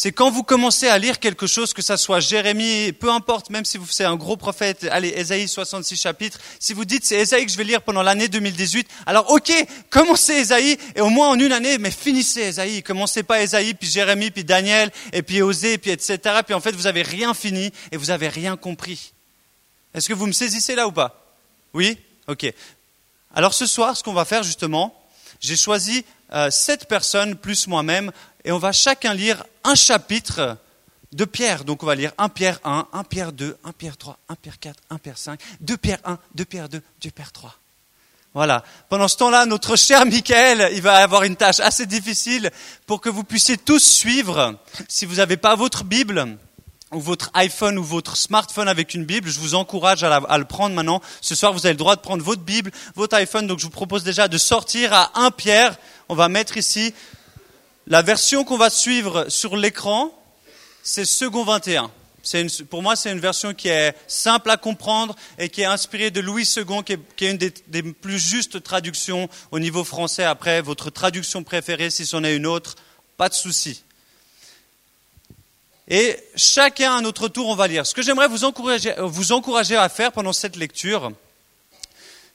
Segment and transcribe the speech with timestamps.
[0.00, 3.64] c'est quand vous commencez à lire quelque chose, que ça soit Jérémie, peu importe, même
[3.64, 7.44] si vous c'est un gros prophète, allez, Ésaïe 66 chapitres, si vous dites c'est Ésaïe
[7.44, 9.52] que je vais lire pendant l'année 2018, alors ok,
[9.90, 12.84] commencez Ésaïe, et au moins en une année, mais finissez Ésaïe.
[12.84, 16.20] Commencez pas Ésaïe, puis Jérémie, puis Daniel, et puis Osée, puis etc.
[16.46, 19.14] Puis en fait, vous avez rien fini, et vous avez rien compris.
[19.94, 21.26] Est-ce que vous me saisissez là ou pas?
[21.74, 21.98] Oui?
[22.28, 22.46] Ok.
[23.34, 24.94] Alors ce soir, ce qu'on va faire justement,
[25.40, 28.12] j'ai choisi euh, sept personnes plus moi-même
[28.44, 30.56] et on va chacun lire un chapitre
[31.12, 31.64] de Pierre.
[31.64, 34.58] Donc on va lire 1 Pierre 1, 1 Pierre 2, 1 Pierre 3, 1 Pierre
[34.58, 37.54] 4, 1 Pierre 5, 2 Pierre 1, 2 Pierre 2, 2 Pierre 3.
[38.34, 38.62] Voilà.
[38.88, 42.50] Pendant ce temps-là, notre cher Michael, il va avoir une tâche assez difficile
[42.86, 44.58] pour que vous puissiez tous suivre.
[44.86, 46.36] Si vous n'avez pas votre Bible,
[46.92, 50.44] ou votre iPhone ou votre smartphone avec une Bible, je vous encourage à, à, le
[50.44, 51.02] prendre maintenant.
[51.20, 53.46] Ce soir, vous avez le droit de prendre votre Bible, votre iPhone.
[53.46, 55.76] Donc, je vous propose déjà de sortir à 1 Pierre.
[56.08, 56.94] On va mettre ici
[57.88, 60.12] la version qu'on va suivre sur l'écran,
[60.82, 61.90] c'est Second 21.
[62.34, 66.10] Une, pour moi, c'est une version qui est simple à comprendre et qui est inspirée
[66.10, 66.92] de Louis II, qui
[67.24, 70.24] est, une des, plus justes traductions au niveau français.
[70.24, 72.74] Après, votre traduction préférée, si c'en est une autre,
[73.16, 73.82] pas de souci.
[75.88, 77.86] Et chacun à notre tour, on va lire.
[77.86, 81.12] Ce que j'aimerais vous encourager à faire pendant cette lecture,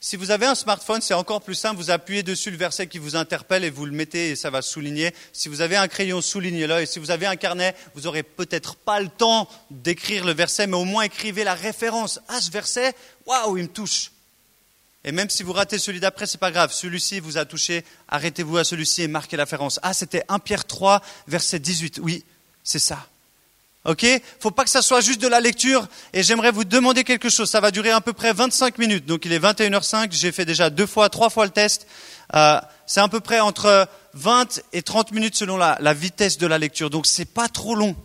[0.05, 1.77] si vous avez un smartphone, c'est encore plus simple.
[1.77, 4.61] Vous appuyez dessus le verset qui vous interpelle et vous le mettez et ça va
[4.61, 5.15] souligner.
[5.31, 6.81] Si vous avez un crayon, soulignez-le.
[6.81, 10.67] Et si vous avez un carnet, vous n'aurez peut-être pas le temps d'écrire le verset,
[10.67, 12.19] mais au moins écrivez la référence.
[12.27, 12.93] Ah, ce verset,
[13.25, 14.11] waouh, il me touche.
[15.05, 16.73] Et même si vous ratez celui d'après, c'est pas grave.
[16.73, 17.85] Celui-ci vous a touché.
[18.09, 19.79] Arrêtez-vous à celui-ci et marquez la référence.
[19.83, 22.01] Ah, c'était 1 Pierre 3, verset 18.
[22.03, 22.25] Oui,
[22.61, 23.07] c'est ça.
[23.85, 24.05] Ok?
[24.39, 25.87] Faut pas que ça soit juste de la lecture.
[26.13, 27.49] Et j'aimerais vous demander quelque chose.
[27.49, 29.05] Ça va durer à peu près 25 minutes.
[29.05, 30.11] Donc il est 21h05.
[30.11, 31.85] J'ai fait déjà deux fois, trois fois le test.
[32.33, 36.57] Euh, c'est à peu près entre 20 et 30 minutes selon la, vitesse de la
[36.57, 36.89] lecture.
[36.89, 37.95] Donc c'est pas trop long.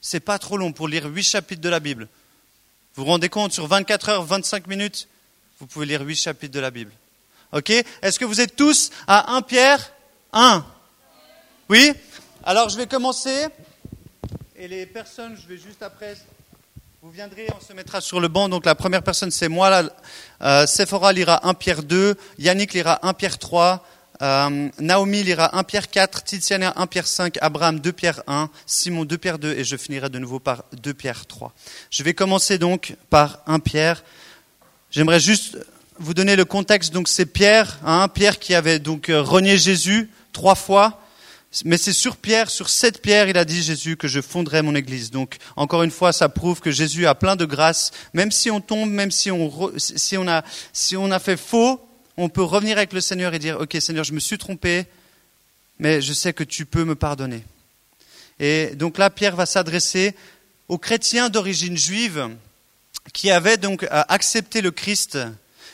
[0.00, 2.08] C'est pas trop long pour lire huit chapitres de la Bible.
[2.94, 5.08] Vous vous rendez compte Sur 24 heures, 25 minutes,
[5.58, 6.92] vous pouvez lire huit chapitres de la Bible.
[7.52, 7.70] Ok?
[7.70, 9.92] Est-ce que vous êtes tous à 1 Pierre?
[10.32, 10.64] 1
[11.70, 11.92] Oui?
[12.44, 13.46] Alors je vais commencer.
[14.60, 16.16] Et les personnes, je vais juste après,
[17.00, 18.48] vous viendrez, on se mettra sur le banc.
[18.48, 19.70] Donc la première personne, c'est moi.
[19.70, 19.88] Là.
[20.42, 23.86] Euh, Sephora lira 1 Pierre 2, Yannick lira 1 Pierre 3,
[24.20, 29.04] euh, Naomi lira 1 Pierre 4, Tiziana 1 Pierre 5, Abraham 2 Pierre 1, Simon
[29.04, 31.54] 2 Pierre 2 et je finirai de nouveau par 2 Pierre 3.
[31.90, 34.02] Je vais commencer donc par 1 Pierre.
[34.90, 35.56] J'aimerais juste
[36.00, 36.92] vous donner le contexte.
[36.92, 41.00] Donc c'est Pierre, hein, Pierre qui avait donc euh, renié Jésus trois fois.
[41.64, 44.74] Mais c'est sur Pierre, sur cette pierre, il a dit Jésus que je fonderai mon
[44.74, 45.10] église.
[45.10, 47.90] Donc, encore une fois, ça prouve que Jésus a plein de grâce.
[48.12, 49.48] Même si on tombe, même si on,
[50.28, 51.80] a, si on a fait faux,
[52.18, 54.84] on peut revenir avec le Seigneur et dire, OK, Seigneur, je me suis trompé,
[55.78, 57.42] mais je sais que tu peux me pardonner.
[58.38, 60.14] Et donc là, Pierre va s'adresser
[60.68, 62.28] aux chrétiens d'origine juive
[63.14, 65.18] qui avaient donc accepté le Christ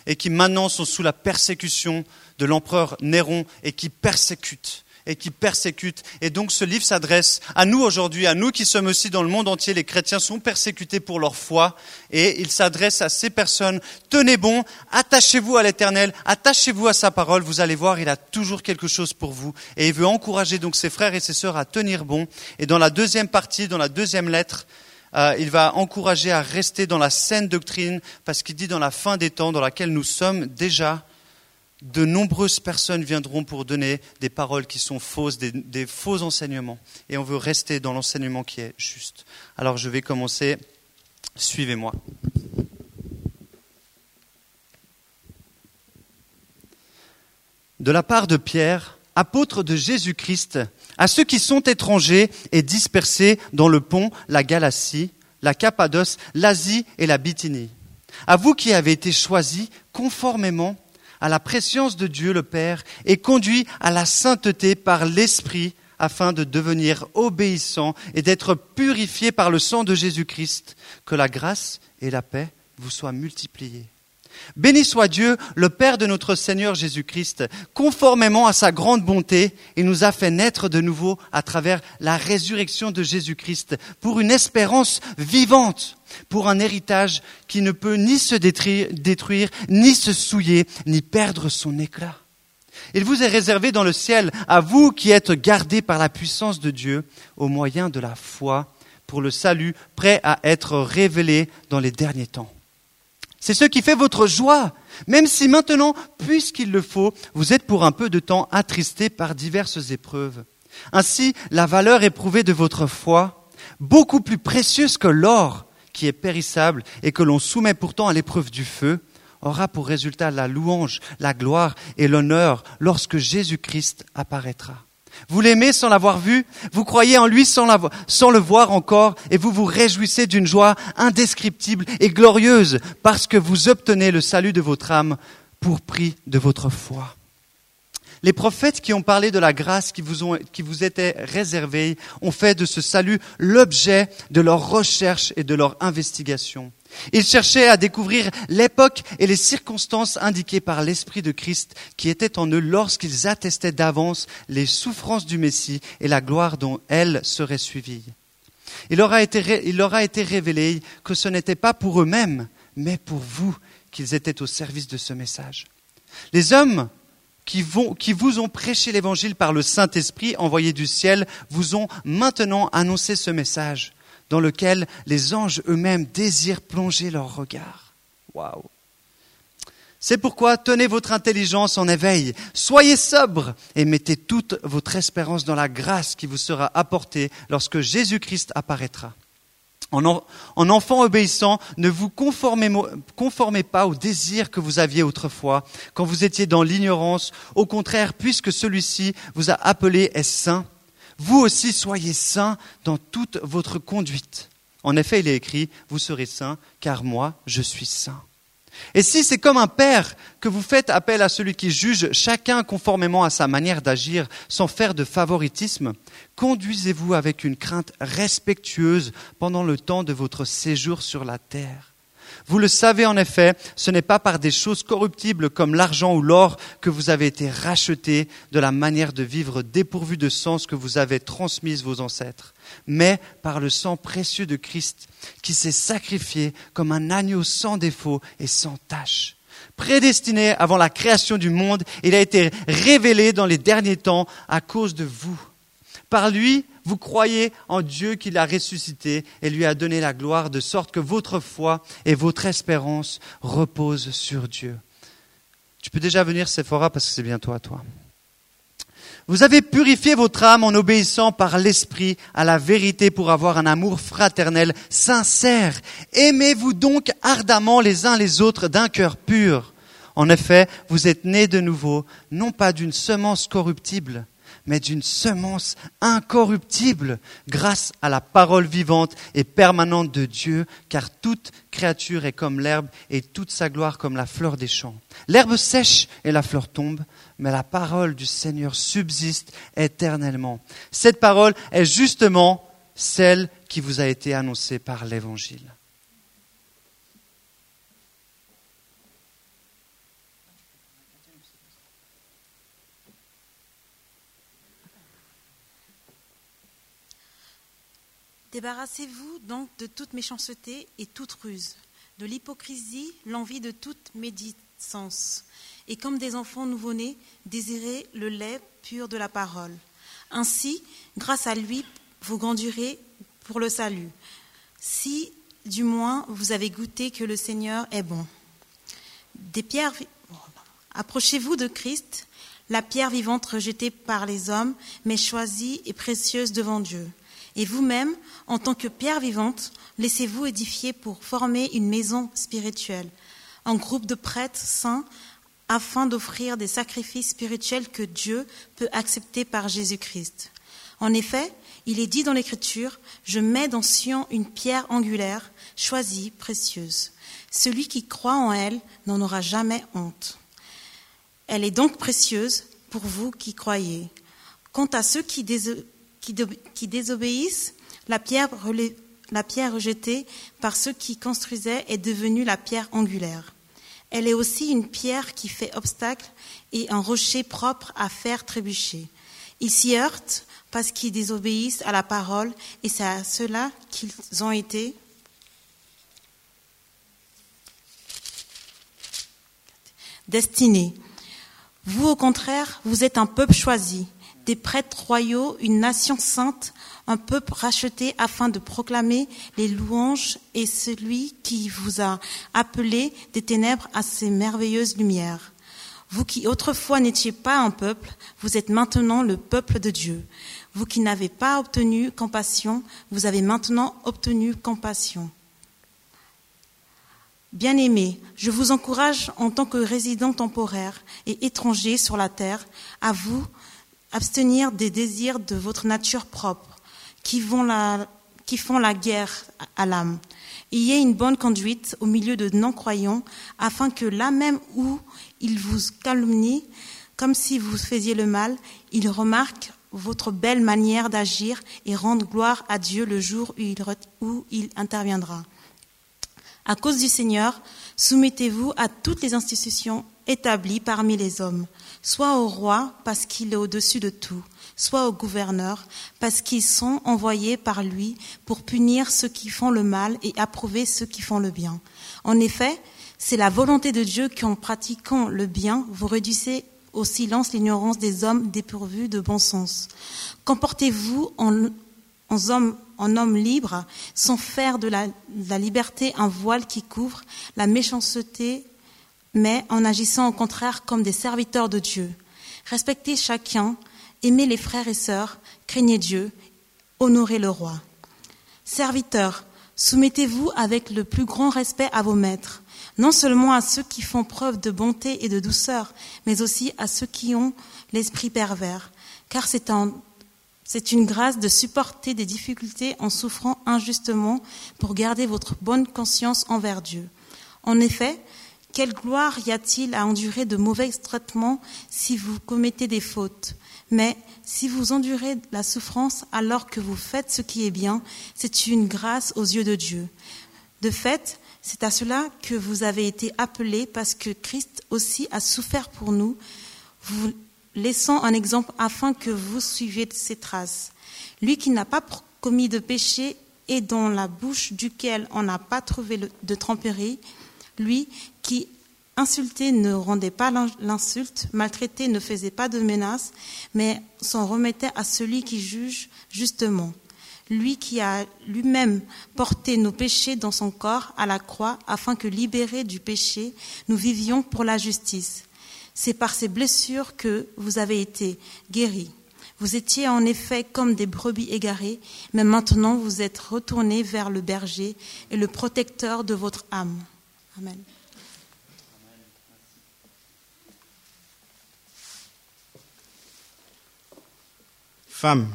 [0.07, 2.05] et qui maintenant sont sous la persécution
[2.39, 6.03] de l'empereur Néron et qui persécutent et qui persécutent.
[6.21, 9.29] Et donc ce livre s'adresse à nous aujourd'hui, à nous qui sommes aussi dans le
[9.29, 9.75] monde entier.
[9.75, 11.77] Les chrétiens sont persécutés pour leur foi
[12.11, 13.81] et il s'adresse à ces personnes.
[14.09, 17.43] Tenez bon, attachez-vous à l'éternel, attachez-vous à sa parole.
[17.43, 19.53] Vous allez voir, il a toujours quelque chose pour vous.
[19.77, 22.27] Et il veut encourager donc ses frères et ses sœurs à tenir bon.
[22.59, 24.67] Et dans la deuxième partie, dans la deuxième lettre,
[25.15, 28.91] euh, il va encourager à rester dans la saine doctrine parce qu'il dit dans la
[28.91, 31.07] fin des temps dans laquelle nous sommes déjà,
[31.85, 36.79] de nombreuses personnes viendront pour donner des paroles qui sont fausses, des, faux enseignements.
[37.11, 39.27] Et on veut rester dans l'enseignement qui est juste.
[39.57, 40.57] Alors je vais commencer.
[41.37, 41.93] Suivez-moi.
[47.81, 50.61] De la part de Pierre, apôtre de Jésus-Christ,
[50.97, 55.11] à ceux qui sont étrangers et dispersés dans le pont, la Galatie,
[55.43, 57.69] la Cappadoce, l'Asie et la Bithynie.
[58.27, 60.77] À vous qui avez été choisis conformément
[61.25, 66.35] à la préscience de Dieu le Père et conduit à la sainteté par l'Esprit afin
[66.35, 70.77] de devenir obéissant et d'être purifié par le sang de Jésus-Christ.
[71.07, 73.87] Que la grâce et la paix vous soient multipliées.
[74.57, 79.85] Béni soit Dieu, le Père de notre Seigneur Jésus-Christ, conformément à sa grande bonté, il
[79.85, 85.01] nous a fait naître de nouveau à travers la résurrection de Jésus-Christ pour une espérance
[85.19, 85.99] vivante,
[86.29, 91.79] pour un héritage qui ne peut ni se détruire, ni se souiller, ni perdre son
[91.79, 92.17] éclat.
[92.95, 96.61] Il vous est réservé dans le ciel, à vous qui êtes gardés par la puissance
[96.61, 97.05] de Dieu,
[97.37, 98.73] au moyen de la foi,
[99.07, 102.54] pour le salut, prêt à être révélé dans les derniers temps.
[103.45, 104.73] C'est ce qui fait votre joie,
[105.07, 109.35] même si maintenant, puisqu'il le faut, vous êtes pour un peu de temps attristés par
[109.35, 110.45] diverses épreuves,
[110.93, 113.51] Ainsi, la valeur éprouvée de votre foi,
[113.81, 118.51] beaucoup plus précieuse que l'or qui est périssable et que l'on soumet pourtant à l'épreuve
[118.51, 119.01] du feu,
[119.43, 124.87] aura pour résultat la louange, la gloire et l'honneur lorsque Jésus-Christ apparaîtra.
[125.29, 129.51] Vous l'aimez sans l'avoir vu, vous croyez en lui sans, le voir encore, et vous
[129.51, 134.91] vous réjouissez d'une joie indescriptible et glorieuse parce que vous obtenez le salut de votre
[134.91, 135.17] âme
[135.61, 137.17] pour prix de votre foi.
[138.23, 142.31] Les prophètes qui ont parlé de la grâce qui vous, qui vous était réservée ont
[142.31, 146.73] fait de ce salut l'objet de leur recherche et de leur investigation.
[147.13, 152.39] Ils cherchaient à découvrir l'époque et les circonstances indiquées par l'Esprit de Christ qui était
[152.39, 157.59] en eux lorsqu'ils attestaient d'avance les souffrances du Messie et la gloire dont elles seraient
[157.59, 158.05] suivies.
[158.91, 163.57] Il leur a été, révélé que ce n'était pas pour eux-mêmes, mais pour vous
[163.91, 165.67] qu'ils étaient au service de ce message.
[166.33, 166.89] Les hommes
[167.45, 173.17] qui vous ont prêché l'évangile par le Saint-Esprit envoyé du ciel vous ont maintenant annoncé
[173.17, 173.93] ce message
[174.31, 177.95] dans lequel les anges eux-mêmes désirent plonger leur regard.
[178.35, 178.65] Waouh!
[180.01, 185.55] C'est pourquoi tenez votre intelligence en éveil, soyez sobre et mettez toute votre espérance dans
[185.55, 189.15] la grâce qui vous sera apportée lorsque Jésus-Christ apparaîtra.
[189.93, 196.25] En, enfant obéissant, ne vous conformez, pas au désir que vous aviez autrefois, quand vous
[196.25, 197.33] étiez dans l'ignorance.
[197.55, 200.67] Au contraire, puisque celui-ci vous a appelé est saint,
[201.19, 204.51] vous aussi soyez saints dans toute votre conduite.
[204.83, 208.23] En effet, il est écrit, vous serez saints, car moi, je suis saint.
[208.95, 212.63] Et si c'est comme un père que vous faites appel à celui qui juge chacun
[212.63, 215.93] conformément à sa manière d'agir sans faire de favoritisme,
[216.37, 221.94] conduisez-vous avec une crainte respectueuse pendant le temps de votre séjour sur la terre.
[222.47, 226.21] Vous le savez en effet, ce n'est pas par des choses corruptibles comme l'argent ou
[226.21, 230.75] l'or que vous avez été rachetés de la manière de vivre dépourvue de sens que
[230.75, 232.53] vous avez transmise vos ancêtres,
[232.87, 235.09] mais par le sang précieux de Christ
[235.43, 239.37] qui s'est sacrifié comme un agneau sans défaut et sans tache.
[239.77, 244.61] Prédestiné avant la création du monde, il a été révélé dans les derniers temps à
[244.61, 245.41] cause de vous.
[246.15, 250.49] Par lui, vous croyez en Dieu qui l'a ressuscité et lui a donné la gloire,
[250.49, 254.79] de sorte que votre foi et votre espérance reposent sur Dieu.
[255.83, 257.83] Tu peux déjà venir, Sephora, parce que c'est bientôt à toi.
[259.27, 263.67] Vous avez purifié votre âme en obéissant par l'Esprit à la vérité pour avoir un
[263.67, 265.75] amour fraternel sincère.
[266.13, 269.75] Aimez-vous donc ardemment les uns les autres d'un cœur pur.
[270.15, 274.29] En effet, vous êtes nés de nouveau, non pas d'une semence corruptible,
[274.67, 277.19] mais d'une semence incorruptible
[277.49, 282.89] grâce à la parole vivante et permanente de Dieu, car toute créature est comme l'herbe
[283.11, 284.97] et toute sa gloire comme la fleur des champs.
[285.29, 287.01] L'herbe sèche et la fleur tombe,
[287.39, 290.61] mais la parole du Seigneur subsiste éternellement.
[290.91, 295.75] Cette parole est justement celle qui vous a été annoncée par l'Évangile.
[308.55, 311.75] Débarrassez-vous donc de toute méchanceté et toute ruse,
[312.19, 315.45] de l'hypocrisie, l'envie de toute médisance.
[315.89, 319.77] Et comme des enfants nouveau-nés, désirez le lait pur de la parole.
[320.31, 320.85] Ainsi,
[321.19, 321.85] grâce à lui,
[322.23, 323.01] vous grandirez
[323.41, 324.09] pour le salut.
[324.79, 325.33] Si,
[325.67, 328.25] du moins, vous avez goûté que le Seigneur est bon.
[329.35, 329.95] Des pierres,
[330.93, 332.29] approchez-vous de Christ,
[332.71, 337.11] la pierre vivante rejetée par les hommes, mais choisie et précieuse devant Dieu.
[337.57, 338.15] Et vous-même,
[338.47, 343.09] en tant que pierre vivante, laissez-vous édifier pour former une maison spirituelle,
[343.65, 345.05] un groupe de prêtres saints,
[345.69, 348.47] afin d'offrir des sacrifices spirituels que Dieu
[348.77, 350.51] peut accepter par Jésus-Christ.
[351.01, 351.53] En effet,
[351.87, 357.13] il est dit dans l'Écriture, Je mets dans Sion une pierre angulaire, choisie, précieuse.
[357.51, 360.39] Celui qui croit en elle n'en aura jamais honte.
[361.47, 364.09] Elle est donc précieuse pour vous qui croyez.
[364.73, 365.45] Quant à ceux qui,
[366.75, 367.75] qui, désobéissent,
[368.09, 368.49] la pierre,
[369.31, 370.27] la pierre rejetée
[370.61, 373.55] par ceux qui construisaient est devenue la pierre angulaire.
[374.11, 376.31] Elle est aussi une pierre qui fait obstacle
[376.73, 379.09] et un rocher propre à faire trébucher.
[379.61, 382.53] Ils s'y heurtent parce qu'ils désobéissent à la parole
[382.83, 384.95] et c'est à cela qu'ils ont été
[390.29, 390.95] destinés.
[391.87, 394.07] Vous, au contraire, vous êtes un peuple choisi,
[394.47, 396.75] des prêtres royaux, une nation sainte,
[397.07, 402.19] un peuple racheté afin de proclamer les louanges et celui qui vous a
[402.53, 405.53] appelé des ténèbres à ses merveilleuses lumières.
[406.11, 410.25] Vous qui autrefois n'étiez pas un peuple, vous êtes maintenant le peuple de Dieu.
[410.75, 415.31] Vous qui n'avez pas obtenu compassion, vous avez maintenant obtenu compassion.
[417.53, 422.67] Bien-aimés, je vous encourage en tant que résidents temporaires et étrangers sur la terre
[423.01, 423.47] à vous
[424.15, 426.79] abstenir des désirs de votre nature propre
[427.25, 429.45] qui, font la guerre
[429.77, 430.19] à l'âme.
[430.73, 433.23] Ayez une bonne conduite au milieu de non-croyants
[433.59, 435.01] afin que là même où
[435.41, 436.63] ils vous calomnient,
[437.17, 438.57] comme si vous faisiez le mal,
[438.93, 443.77] ils remarquent votre belle manière d'agir et rendent gloire à Dieu le jour où il,
[444.21, 445.43] où il interviendra.
[446.65, 447.61] À cause du Seigneur,
[447.97, 451.67] soumettez-vous à toutes les institutions établies parmi les hommes,
[452.05, 454.45] soit au roi parce qu'il est au-dessus de tout,
[454.77, 455.85] soit aux gouverneurs
[456.21, 460.87] parce qu'ils sont envoyés par lui pour punir ceux qui font le mal et approuver
[460.87, 461.81] ceux qui font le bien.
[462.23, 462.81] En effet,
[463.19, 468.23] c'est la volonté de Dieu qu'en pratiquant le bien, vous réduisez au silence l'ignorance des
[468.23, 469.89] hommes dépourvus de bon sens.
[470.45, 471.69] Comportez-vous en,
[472.29, 473.85] en hommes en homme libre,
[474.15, 475.07] sans faire de la,
[475.59, 477.23] liberté un voile qui couvre
[477.57, 478.65] la méchanceté,
[479.35, 482.11] mais en agissant au contraire comme des serviteurs de Dieu.
[482.67, 483.77] Respectez chacun,
[484.23, 486.31] aimez les frères et sœurs, craignez Dieu,
[487.01, 487.81] honorez le roi.
[488.65, 489.45] Serviteurs,
[489.77, 492.63] soumettez-vous avec le plus grand respect à vos maîtres,
[492.97, 495.93] non seulement à ceux qui font preuve de bonté et de douceur,
[496.27, 497.53] mais aussi à ceux qui ont
[497.93, 498.91] l'esprit pervers,
[499.29, 499.71] car c'est
[500.67, 504.41] c'est une grâce de supporter des difficultés en souffrant injustement
[504.79, 507.09] pour garder votre bonne conscience envers Dieu.
[507.65, 508.19] En effet,
[508.75, 513.55] quelle gloire y a-t-il à endurer de mauvais traitements si vous commettez des fautes?
[513.91, 518.03] Mais si vous endurez la souffrance alors que vous faites ce qui est bien,
[518.35, 520.09] c'est une grâce aux yeux de Dieu.
[520.83, 525.39] De fait, c'est à cela que vous avez été appelés parce que Christ aussi a
[525.41, 526.37] souffert pour nous.
[527.05, 527.33] Vous
[527.77, 530.93] laissant un exemple afin que vous suiviez ses traces.
[531.41, 532.05] Lui qui n'a pas
[532.41, 533.37] commis de péché
[533.69, 537.19] et dans la bouche duquel on n'a pas trouvé de tromperie,
[537.79, 538.09] lui
[538.45, 538.69] qui
[539.17, 543.33] insulté ne rendait pas l'insulte, maltraité ne faisait pas de menaces,
[543.75, 546.93] mais s'en remettait à celui qui juge justement.
[547.51, 549.03] Lui qui a lui-même
[549.37, 553.55] porté nos péchés dans son corps à la croix, afin que libérés du péché,
[553.89, 555.45] nous vivions pour la justice.
[555.95, 558.39] C'est par ces blessures que vous avez été
[558.71, 559.11] guéris.
[559.61, 562.01] Vous étiez en effet comme des brebis égarées,
[562.33, 564.97] mais maintenant vous êtes retournés vers le berger
[565.31, 566.99] et le protecteur de votre âme.
[567.59, 567.79] Amen.
[575.17, 575.49] Femme,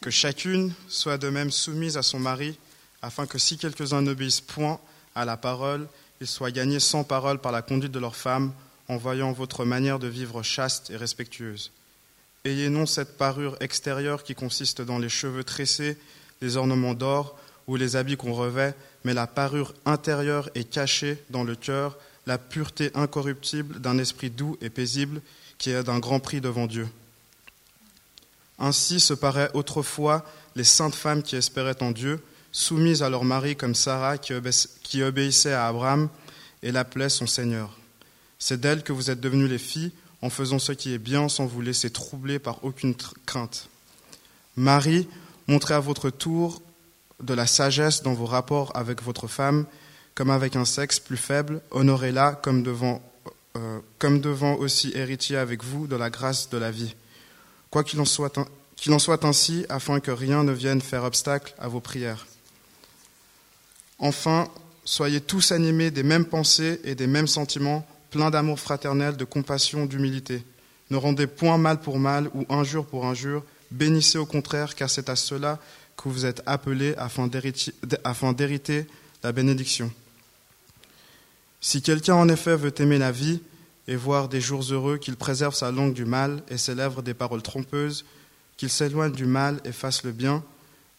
[0.00, 2.58] que chacune soit de même soumise à son mari,
[3.00, 4.80] afin que si quelques-uns n'obéissent point
[5.14, 5.86] à la parole,
[6.20, 8.52] ils soient gagnés sans parole par la conduite de leur femme
[8.88, 11.70] en voyant votre manière de vivre chaste et respectueuse.
[12.44, 15.96] Ayez non cette parure extérieure qui consiste dans les cheveux tressés,
[16.42, 17.38] les ornements d'or
[17.68, 22.36] ou les habits qu'on revêt, mais la parure intérieure et cachée dans le cœur, la
[22.36, 25.22] pureté incorruptible d'un esprit doux et paisible
[25.56, 26.88] qui est d'un grand prix devant Dieu.
[28.60, 30.24] Ainsi se paraît autrefois
[30.54, 35.52] les saintes femmes qui espéraient en Dieu, soumises à leur mari comme Sarah qui obéissait
[35.52, 36.08] à Abraham
[36.62, 37.76] et l'appelait son Seigneur.
[38.38, 41.46] C'est d'elle que vous êtes devenus les filles en faisant ce qui est bien sans
[41.46, 42.94] vous laisser troubler par aucune
[43.26, 43.68] crainte.
[44.56, 45.08] Marie,
[45.46, 46.60] montrez à votre tour
[47.22, 49.66] de la sagesse dans vos rapports avec votre femme,
[50.14, 52.64] comme avec un sexe plus faible, honorez-la comme
[53.56, 56.94] euh, comme devant aussi héritier avec vous de la grâce de la vie.
[57.70, 58.38] Quoi qu'il en, soit,
[58.76, 62.26] qu'il en soit ainsi, afin que rien ne vienne faire obstacle à vos prières.
[63.98, 64.48] Enfin,
[64.84, 69.86] soyez tous animés des mêmes pensées et des mêmes sentiments plein d'amour fraternel, de compassion,
[69.86, 70.42] d'humilité.
[70.90, 75.08] Ne rendez point mal pour mal ou injure pour injure, bénissez au contraire, car c'est
[75.08, 75.58] à cela
[75.96, 78.86] que vous êtes appelés afin d'hériter
[79.22, 79.92] la bénédiction.
[81.60, 83.40] Si quelqu'un en effet veut aimer la vie
[83.90, 87.12] et voir des jours heureux, qu'il préserve sa langue du mal et ses lèvres des
[87.12, 88.04] paroles trompeuses,
[88.56, 90.44] qu'il s'éloigne du mal et fasse le bien,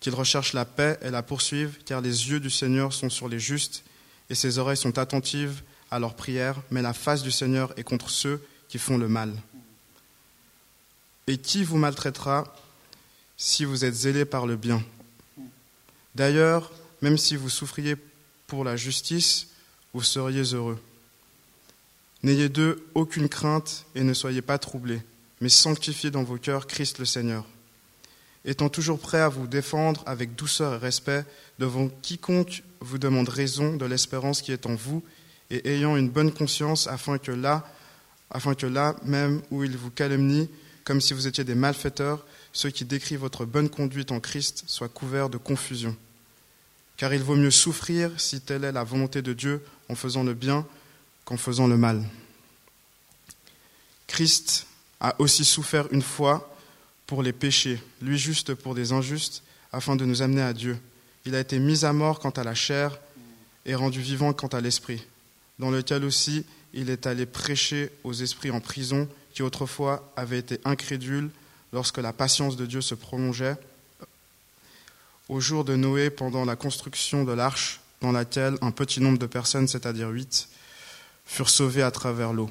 [0.02, 3.40] qu'il recherche la paix et la poursuive, car les yeux du Seigneur sont sur les
[3.40, 3.86] justes
[4.30, 8.10] et ses oreilles sont attentives à leurs prières, mais la face du Seigneur est contre
[8.10, 9.34] ceux qui font le mal.
[11.28, 12.54] Et qui vous maltraitera
[13.38, 14.84] si vous êtes zélés par le bien?
[16.14, 16.70] D'ailleurs,
[17.02, 17.96] même si vous souffriez
[18.48, 19.48] pour la justice,
[19.94, 20.78] vous seriez heureux.
[22.24, 25.02] N'ayez d'eux aucune crainte et ne soyez pas troublés,
[25.40, 27.46] mais sanctifiez dans vos cœurs Christ le Seigneur.
[28.46, 31.26] Étant toujours prêt à vous défendre avec douceur et respect
[31.60, 35.04] devant quiconque vous demande raison de l'espérance qui est en vous
[35.50, 37.66] et ayant une bonne conscience afin que là,
[39.04, 40.50] même où il vous calomnie,
[40.84, 44.90] comme si vous étiez des malfaiteurs, ceux qui décrivent votre bonne conduite en Christ soient
[44.90, 45.96] couverts de confusion.
[46.98, 50.34] Car il vaut mieux souffrir, si telle est la volonté de Dieu, en faisant le
[50.34, 50.66] bien
[51.32, 52.04] qu'en faisant le mal.
[54.06, 54.68] Christ
[55.00, 56.54] a aussi souffert une fois
[57.08, 60.78] pour les péchés, lui juste pour des injustes, afin de nous amener à Dieu.
[61.26, 63.00] Il a été mis à mort quant à la chair
[63.66, 65.08] et rendu vivant quant à l'esprit,
[65.58, 70.60] dans lequel aussi il est allé prêcher aux esprits en prison qui autrefois avaient été
[70.66, 71.30] incrédules
[71.72, 73.56] lorsque la patience de Dieu se prolongeait,
[75.30, 79.28] au jour de Noé pendant la construction de l'arche dans laquelle un petit nombre de
[79.28, 80.50] personnes, c'est-à-dire huit,
[81.32, 82.50] furent sauvées à travers l'eau.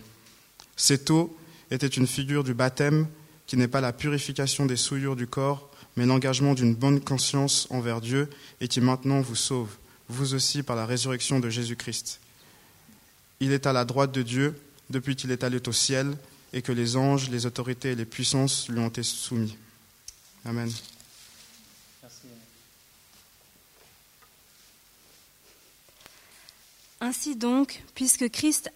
[0.74, 1.36] Cette eau
[1.70, 3.06] était une figure du baptême
[3.46, 8.00] qui n'est pas la purification des souillures du corps, mais l'engagement d'une bonne conscience envers
[8.00, 8.30] Dieu
[8.62, 9.68] et qui maintenant vous sauve,
[10.08, 12.20] vous aussi par la résurrection de Jésus-Christ.
[13.40, 14.58] Il est à la droite de Dieu
[14.88, 16.16] depuis qu'il est allé au ciel
[16.54, 19.58] et que les anges, les autorités et les puissances lui ont été soumis.
[20.46, 20.70] Amen.
[27.00, 28.70] Ainsi donc, puisque Christ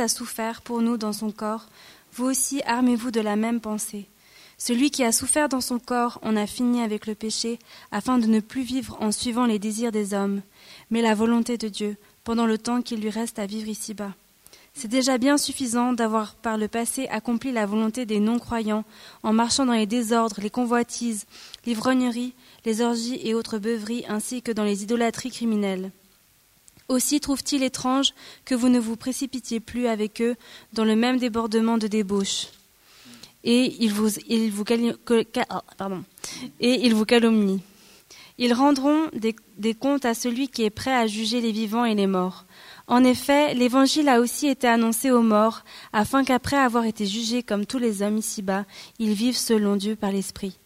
[0.00, 1.66] a souffert pour nous dans son corps,
[2.12, 4.06] vous aussi armez-vous de la même pensée.
[4.58, 7.58] Celui qui a souffert dans son corps en a fini avec le péché,
[7.92, 10.42] afin de ne plus vivre en suivant les désirs des hommes,
[10.90, 14.12] mais la volonté de Dieu, pendant le temps qu'il lui reste à vivre ici-bas.
[14.74, 18.84] C'est déjà bien suffisant d'avoir par le passé accompli la volonté des non-croyants
[19.22, 21.26] en marchant dans les désordres, les convoitises,
[21.66, 22.34] l'ivrognerie,
[22.64, 25.90] les orgies et autres beuveries, ainsi que dans les idolâtries criminelles.
[26.88, 30.34] Aussi trouve-t-il étrange que vous ne vous précipitiez plus avec eux
[30.72, 32.48] dans le même débordement de débauche.
[33.44, 34.08] Et ils vous,
[35.48, 37.60] ah, calomnient.
[38.38, 42.06] Ils rendront des comptes à celui qui est prêt à juger les vivants et les
[42.06, 42.44] morts.
[42.90, 47.64] En effet, l'Évangile a aussi été annoncé aux morts, afin qu'après avoir été jugés comme
[47.64, 48.64] tous les hommes ici-bas,
[48.98, 50.58] ils vivent selon Dieu par l'Esprit.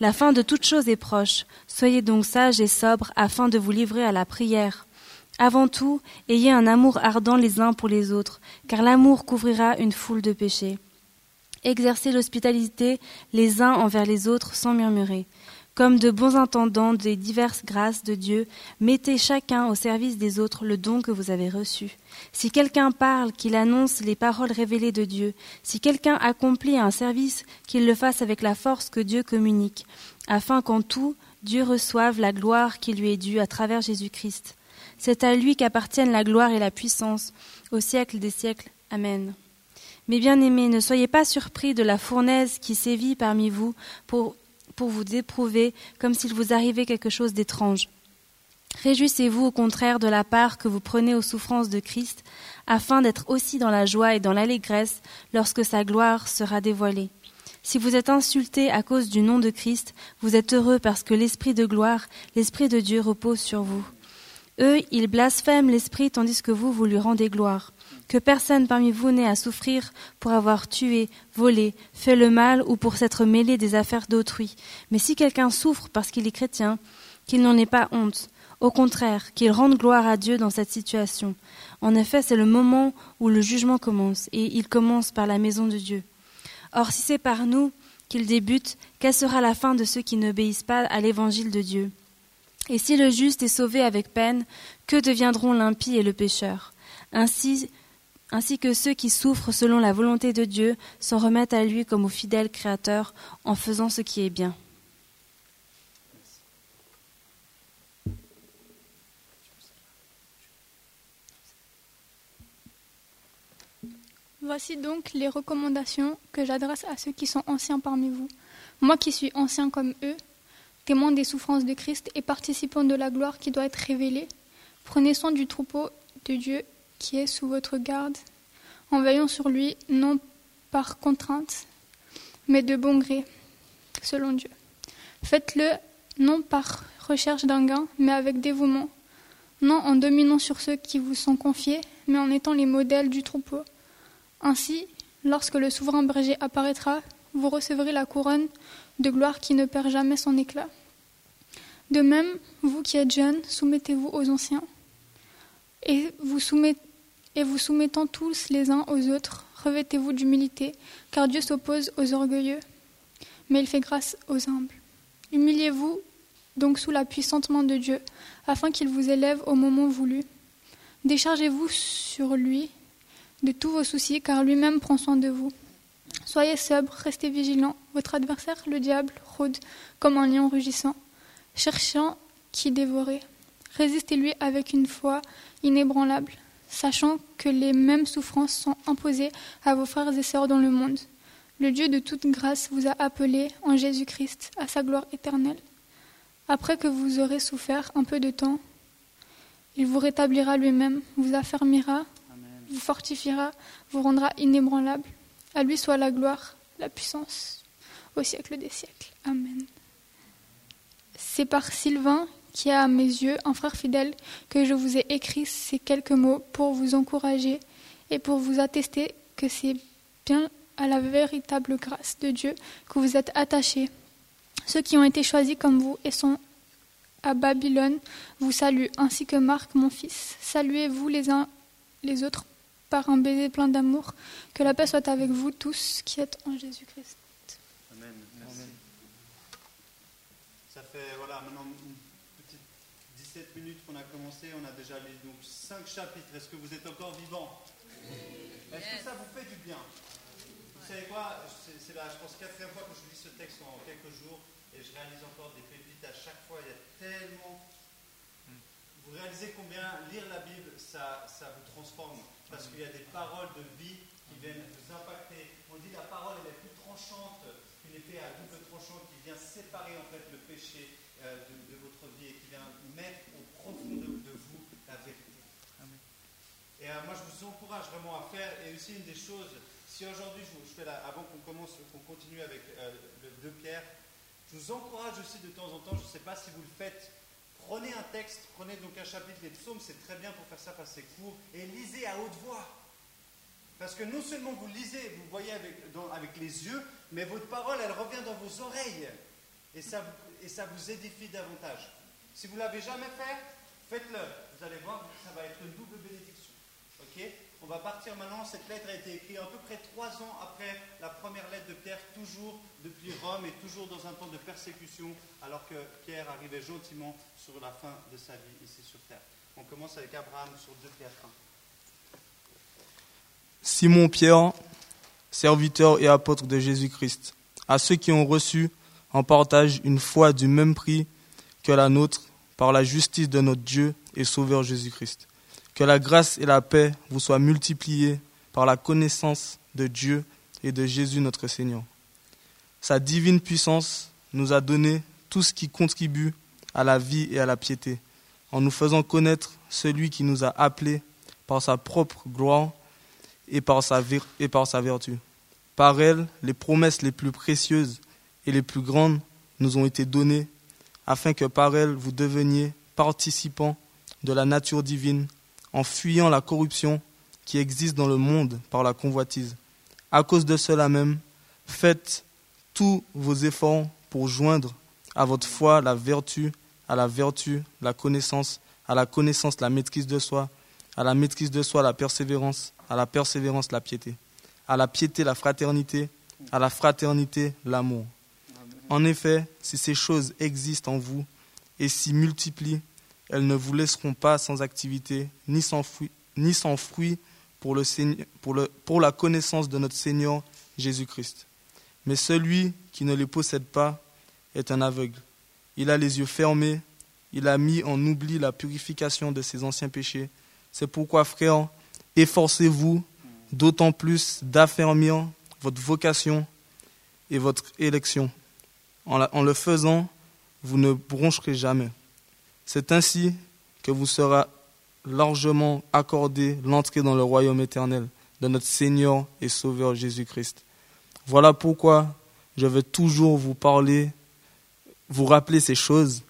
[0.00, 1.46] La fin de toute chose est proche.
[1.68, 4.88] Soyez donc sages et sobres, afin de vous livrer à la prière.
[5.38, 9.92] Avant tout, ayez un amour ardent les uns pour les autres, car l'amour couvrira une
[9.92, 10.78] foule de péchés.
[11.62, 12.98] Exercez l'hospitalité
[13.32, 15.26] les uns envers les autres sans murmurer.
[15.78, 18.48] Comme de bons intendants des diverses grâces de Dieu,
[18.80, 21.96] mettez chacun au service des autres le don que vous avez reçu.
[22.32, 25.34] Si quelqu'un parle, qu'il annonce les paroles révélées de Dieu.
[25.62, 29.86] Si quelqu'un accomplit un service, qu'il le fasse avec la force que Dieu communique,
[30.26, 31.14] afin qu'en tout,
[31.44, 34.56] Dieu reçoive la gloire qui lui est due à travers Jésus-Christ.
[34.98, 37.32] C'est à lui qu'appartiennent la gloire et la puissance,
[37.70, 38.68] au siècle des siècles.
[38.90, 39.32] Amen.
[40.08, 43.76] Mes bien-aimés, ne soyez pas surpris de la fournaise qui sévit parmi vous
[44.08, 44.34] pour
[44.78, 47.88] pour vous éprouver comme s'il vous arrivait quelque chose d'étrange.
[48.84, 52.22] Réjouissez-vous au contraire de la part que vous prenez aux souffrances de Christ,
[52.68, 55.02] afin d'être aussi dans la joie et dans l'allégresse
[55.34, 57.10] lorsque sa gloire sera dévoilée.
[57.64, 61.12] Si vous êtes insulté à cause du nom de Christ, vous êtes heureux parce que
[61.12, 63.84] l'Esprit de gloire, l'Esprit de Dieu repose sur vous.
[64.60, 67.72] Eux, ils blasphèment l'Esprit tandis que vous, vous lui rendez gloire
[68.08, 72.76] que personne parmi vous n'ait à souffrir pour avoir tué, volé, fait le mal ou
[72.76, 74.56] pour s'être mêlé des affaires d'autrui.
[74.90, 76.78] Mais si quelqu'un souffre parce qu'il est chrétien,
[77.26, 78.30] qu'il n'en ait pas honte.
[78.60, 81.36] Au contraire, qu'il rende gloire à Dieu dans cette situation.
[81.80, 85.66] En effet, c'est le moment où le jugement commence, et il commence par la maison
[85.66, 86.02] de Dieu.
[86.72, 87.70] Or, si c'est par nous
[88.08, 91.90] qu'il débute, quelle sera la fin de ceux qui n'obéissent pas à l'évangile de Dieu?
[92.68, 94.44] Et si le juste est sauvé avec peine,
[94.86, 96.72] que deviendront l'impie et le pécheur?
[97.12, 97.70] Ainsi,
[98.30, 102.04] ainsi que ceux qui souffrent selon la volonté de Dieu s'en remettent à lui comme
[102.04, 104.54] au fidèle Créateur en faisant ce qui est bien.
[114.40, 118.28] Voici donc les recommandations que j'adresse à ceux qui sont anciens parmi vous.
[118.80, 120.16] Moi qui suis ancien comme eux,
[120.88, 124.26] témoin des souffrances de Christ et participant de la gloire qui doit être révélée,
[124.84, 125.90] prenez soin du troupeau
[126.24, 126.62] de Dieu
[126.98, 128.16] qui est sous votre garde,
[128.90, 130.18] en veillant sur lui, non
[130.70, 131.66] par contrainte,
[132.48, 133.26] mais de bon gré,
[134.00, 134.48] selon Dieu.
[135.22, 135.72] Faites-le
[136.18, 138.88] non par recherche d'un gain, mais avec dévouement,
[139.60, 143.22] non en dominant sur ceux qui vous sont confiés, mais en étant les modèles du
[143.22, 143.60] troupeau.
[144.40, 144.86] Ainsi,
[145.22, 147.02] lorsque le souverain berger apparaîtra,
[147.34, 148.46] vous recevrez la couronne
[149.00, 150.66] de gloire qui ne perd jamais son éclat.
[151.90, 152.28] De même,
[152.62, 154.62] vous qui êtes jeunes, soumettez-vous aux anciens,
[155.86, 156.38] et vous
[157.34, 160.74] et vous soumettant tous les uns aux autres, revêtez-vous d'humilité,
[161.10, 162.60] car Dieu s'oppose aux orgueilleux,
[163.48, 164.74] mais il fait grâce aux humbles.
[165.32, 166.00] Humiliez-vous
[166.56, 168.00] donc sous la puissante main de Dieu,
[168.46, 170.22] afin qu'il vous élève au moment voulu.
[171.04, 172.70] Déchargez-vous sur lui
[173.42, 175.52] de tous vos soucis, car lui-même prend soin de vous.
[176.26, 177.76] Soyez sobre, restez vigilants.
[177.94, 179.56] Votre adversaire, le diable, rôde
[180.00, 180.96] comme un lion rugissant,
[181.58, 182.16] cherchant
[182.52, 183.20] qui dévorer.
[183.76, 185.20] Résistez-lui avec une foi
[185.62, 186.32] inébranlable,
[186.68, 189.30] sachant que les mêmes souffrances sont imposées
[189.64, 190.98] à vos frères et sœurs dans le monde.
[191.60, 195.58] Le Dieu de toute grâce vous a appelé en Jésus-Christ à sa gloire éternelle.
[196.46, 198.58] Après que vous aurez souffert un peu de temps,
[199.76, 202.04] il vous rétablira lui-même, vous affermira,
[202.70, 203.50] vous fortifiera,
[203.90, 205.04] vous rendra inébranlable.
[205.54, 207.64] À lui soit la gloire, la puissance,
[208.16, 209.12] au siècle des siècles.
[209.24, 209.66] Amen.
[211.38, 214.12] C'est par Sylvain, qui est à mes yeux un frère fidèle,
[214.48, 217.60] que je vous ai écrit ces quelques mots pour vous encourager
[218.10, 219.76] et pour vous attester que c'est
[220.26, 222.56] bien à la véritable grâce de Dieu
[222.88, 223.88] que vous êtes attachés.
[224.66, 226.40] Ceux qui ont été choisis comme vous et sont
[227.22, 227.98] à Babylone
[228.40, 230.34] vous saluent, ainsi que Marc, mon fils.
[230.40, 231.46] Saluez-vous les uns
[232.02, 232.46] les autres
[232.90, 234.12] par un baiser plein d'amour.
[234.54, 237.16] Que la paix soit avec vous tous qui êtes en Jésus-Christ.
[237.92, 238.10] Amen.
[238.40, 238.62] Merci.
[240.78, 241.98] Ça fait voilà, maintenant une
[242.38, 242.62] petite
[243.18, 244.54] 17 minutes qu'on a commencé.
[244.54, 246.30] On a déjà lu donc 5 chapitres.
[246.30, 247.66] Est-ce que vous êtes encore vivant?
[248.70, 249.74] Est-ce que ça vous fait du bien?
[249.74, 251.42] Vous savez quoi?
[251.82, 254.38] C'est la, je pense, quatrième fois que je lis ce texte en quelques jours
[254.70, 256.62] et je réalise encore des pépites à chaque fois.
[256.62, 257.58] Il y a tellement.
[259.02, 259.82] Vous réalisez combien
[260.14, 262.22] lire la Bible, ça, ça vous transforme?
[262.54, 263.98] Parce qu'il y a des paroles de vie
[264.30, 265.58] qui viennent vous impacter.
[265.74, 267.42] On dit la parole elle est plus tranchante
[267.88, 270.92] qu'une épée à double tranchant qui vient séparer en fait le péché
[271.24, 274.96] euh, de, de, votre vie et qui vient mettre au profond de, de vous la
[275.00, 275.40] vérité.
[275.80, 275.96] Amen.
[276.80, 278.52] Et euh, moi je vous encourage vraiment à faire.
[278.68, 279.56] Et aussi une des choses,
[279.88, 282.92] si aujourd'hui je, je, fais la, avant qu'on commence, qu'on continue avec euh,
[283.24, 283.82] le 2 Pierre,
[284.52, 286.74] je vous encourage aussi de temps en temps, je ne sais pas si vous le
[286.76, 287.10] faites,
[287.68, 290.72] Prenez un texte, prenez donc un chapitre, les psaumes, c'est très bien pour faire ça
[290.72, 292.66] parce que c'est court, et lisez à haute voix.
[293.78, 297.92] Parce que non seulement vous lisez, vous voyez avec, les yeux, mais votre parole, elle
[297.92, 299.08] revient dans vos oreilles.
[299.74, 300.02] Et ça,
[300.42, 301.92] et ça vous édifie davantage.
[302.34, 303.36] Si vous ne l'avez jamais fait,
[303.88, 304.18] faites-le.
[304.58, 306.52] Vous allez voir, ça va être une double bénédiction.
[307.00, 307.22] Ok?
[307.62, 308.44] On va partir maintenant.
[308.44, 311.74] Cette lettre a été écrite à peu près trois ans après la première lettre de
[311.74, 316.62] Pierre, toujours depuis Rome et toujours dans un temps de persécution, alors que Pierre arrivait
[316.62, 319.20] gentiment sur la fin de sa vie ici sur terre.
[319.56, 321.47] On commence avec Abraham sur 2 Pierre 1.
[323.62, 324.52] Simon Pierre,
[325.30, 327.34] serviteur et apôtre de Jésus-Christ,
[327.66, 328.70] à ceux qui ont reçu
[329.12, 331.06] en partage une foi du même prix
[331.62, 332.22] que la nôtre
[332.56, 335.28] par la justice de notre Dieu et Sauveur Jésus-Christ.
[335.74, 338.20] Que la grâce et la paix vous soient multipliées
[338.52, 340.24] par la connaissance de Dieu
[340.64, 341.82] et de Jésus notre Seigneur.
[342.80, 346.34] Sa divine puissance nous a donné tout ce qui contribue
[346.74, 348.00] à la vie et à la piété,
[348.50, 351.02] en nous faisant connaître celui qui nous a appelés
[351.46, 352.72] par sa propre gloire
[353.50, 355.18] et par sa, vertu.
[355.76, 358.00] Par elle, les promesses les plus précieuses
[358.46, 359.20] et les plus grandes
[359.60, 360.48] nous ont été données,
[361.06, 363.76] afin que par elles vous deveniez participants
[364.24, 365.26] de la nature divine,
[365.72, 367.00] en fuyant la corruption
[367.44, 369.56] qui existe dans le monde par la convoitise.
[370.10, 371.18] À cause de cela même,
[371.66, 372.24] faites
[372.74, 374.74] tous vos efforts pour joindre
[375.14, 376.52] à votre foi la vertu,
[376.88, 380.48] à la vertu la connaissance, à la connaissance la maîtrise de soi,
[380.96, 384.14] à la maîtrise de soi la persévérance, à la persévérance la piété,
[384.66, 386.08] à la piété la fraternité,
[386.52, 388.06] à la fraternité l'amour.
[388.90, 391.24] En effet, si ces choses existent en vous
[391.78, 392.80] et s'y multiplient,
[393.28, 397.18] elles ne vous laisseront pas sans activité ni sans fruit, ni sans fruit
[397.60, 397.76] pour,
[398.84, 400.42] pour, la connaissance de notre Seigneur
[400.78, 401.46] Jésus-Christ.
[402.06, 404.02] Mais celui qui ne les possède pas
[404.54, 405.20] est un aveugle.
[405.76, 406.80] Il a les yeux fermés,
[407.32, 410.30] il a mis en oubli la purification de ses anciens péchés.
[410.72, 411.68] C'est pourquoi, frères,
[412.18, 413.02] efforcez-vous
[413.52, 415.26] d'autant plus d'affermir
[415.60, 416.46] votre vocation
[417.30, 418.30] et votre élection.
[419.06, 420.08] En, le faisant,
[420.62, 421.88] vous ne broncherez jamais.
[422.66, 423.32] C'est ainsi
[423.82, 424.48] que vous sera
[425.06, 428.06] largement accordé l'entrée dans le royaume éternel
[428.40, 430.62] de notre Seigneur et Sauveur Jésus-Christ.
[431.26, 432.14] Voilà pourquoi
[432.56, 434.10] je veux toujours vous parler,
[435.08, 436.22] vous rappeler ces choses,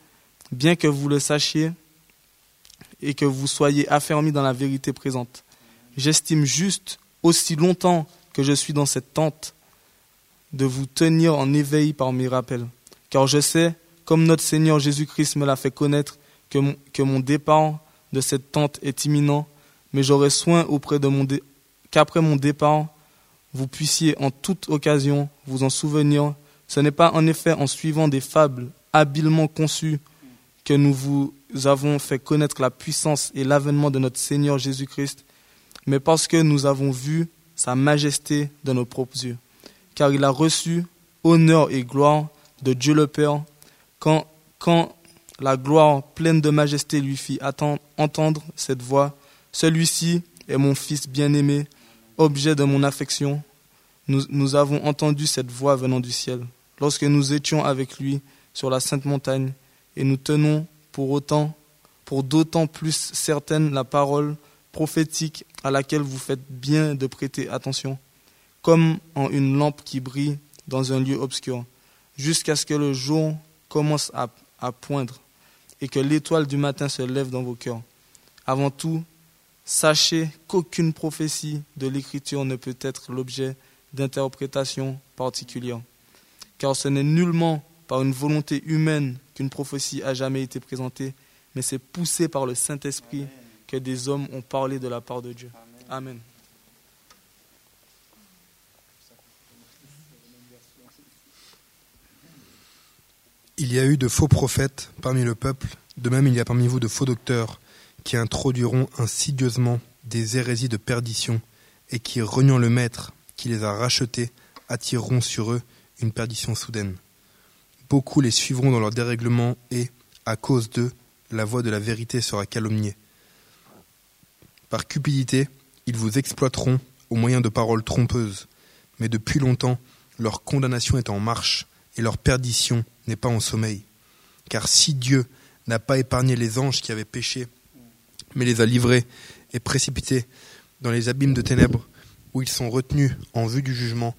[0.52, 1.72] bien que vous le sachiez
[3.02, 5.42] et que vous soyez affermis dans la vérité présente.
[5.98, 9.56] J'estime juste, aussi longtemps que je suis dans cette tente,
[10.52, 12.66] de vous tenir en éveil par mes rappels.
[13.10, 16.16] Car je sais, comme notre Seigneur Jésus-Christ me l'a fait connaître,
[16.50, 17.80] que mon, départ
[18.12, 19.48] de cette tente est imminent,
[19.92, 21.26] mais j'aurai soin auprès de mon
[21.90, 22.86] qu'après mon départ,
[23.52, 26.32] vous puissiez en toute occasion vous en souvenir.
[26.68, 29.98] Ce n'est pas en effet en suivant des fables habilement conçues
[30.64, 31.34] que nous vous
[31.64, 35.24] avons fait connaître la puissance et l'avènement de notre Seigneur Jésus-Christ,
[35.88, 39.38] mais parce que nous avons vu sa majesté de nos propres yeux.
[39.94, 40.84] car il a reçu
[41.24, 42.28] honneur et gloire
[42.62, 43.42] de Dieu le Père
[43.98, 44.28] quand,
[44.60, 44.94] quand
[45.40, 47.40] la gloire pleine de majesté lui fit
[47.96, 49.16] entendre cette voix.
[49.50, 51.66] Celui-ci est mon Fils bien-aimé,
[52.16, 53.42] objet de mon affection.
[54.06, 56.46] Nous, nous avons entendu cette voix venant du ciel
[56.80, 58.20] lorsque nous étions avec lui
[58.54, 59.52] sur la sainte montagne,
[59.96, 61.56] et nous tenons pour autant,
[62.04, 64.36] pour d'autant plus certaine la parole
[64.70, 67.98] prophétique à laquelle vous faites bien de prêter attention,
[68.62, 71.64] comme en une lampe qui brille dans un lieu obscur,
[72.16, 73.34] jusqu'à ce que le jour
[73.68, 74.28] commence à,
[74.60, 75.20] à poindre
[75.80, 77.80] et que l'étoile du matin se lève dans vos cœurs.
[78.46, 79.02] Avant tout,
[79.64, 83.56] sachez qu'aucune prophétie de l'Écriture ne peut être l'objet
[83.92, 85.80] d'interprétation particulière,
[86.58, 91.14] car ce n'est nullement par une volonté humaine qu'une prophétie a jamais été présentée,
[91.54, 93.26] mais c'est poussé par le Saint-Esprit
[93.68, 95.50] que des hommes ont parlé de la part de Dieu.
[95.88, 96.18] Amen.
[103.58, 106.44] Il y a eu de faux prophètes parmi le peuple, de même il y a
[106.44, 107.60] parmi vous de faux docteurs
[108.04, 111.40] qui introduiront insidieusement des hérésies de perdition
[111.90, 114.30] et qui, reniant le Maître qui les a rachetés,
[114.68, 115.62] attireront sur eux
[116.00, 116.96] une perdition soudaine.
[117.90, 119.90] Beaucoup les suivront dans leur dérèglement et,
[120.24, 120.92] à cause d'eux,
[121.30, 122.96] la voix de la vérité sera calomniée.
[124.68, 125.48] Par cupidité,
[125.86, 128.48] ils vous exploiteront au moyen de paroles trompeuses,
[128.98, 129.78] mais depuis longtemps,
[130.18, 133.82] leur condamnation est en marche et leur perdition n'est pas en sommeil.
[134.50, 135.26] Car si Dieu
[135.66, 137.46] n'a pas épargné les anges qui avaient péché,
[138.34, 139.04] mais les a livrés
[139.52, 140.26] et précipités
[140.80, 141.86] dans les abîmes de ténèbres
[142.34, 144.14] où ils sont retenus en vue du jugement,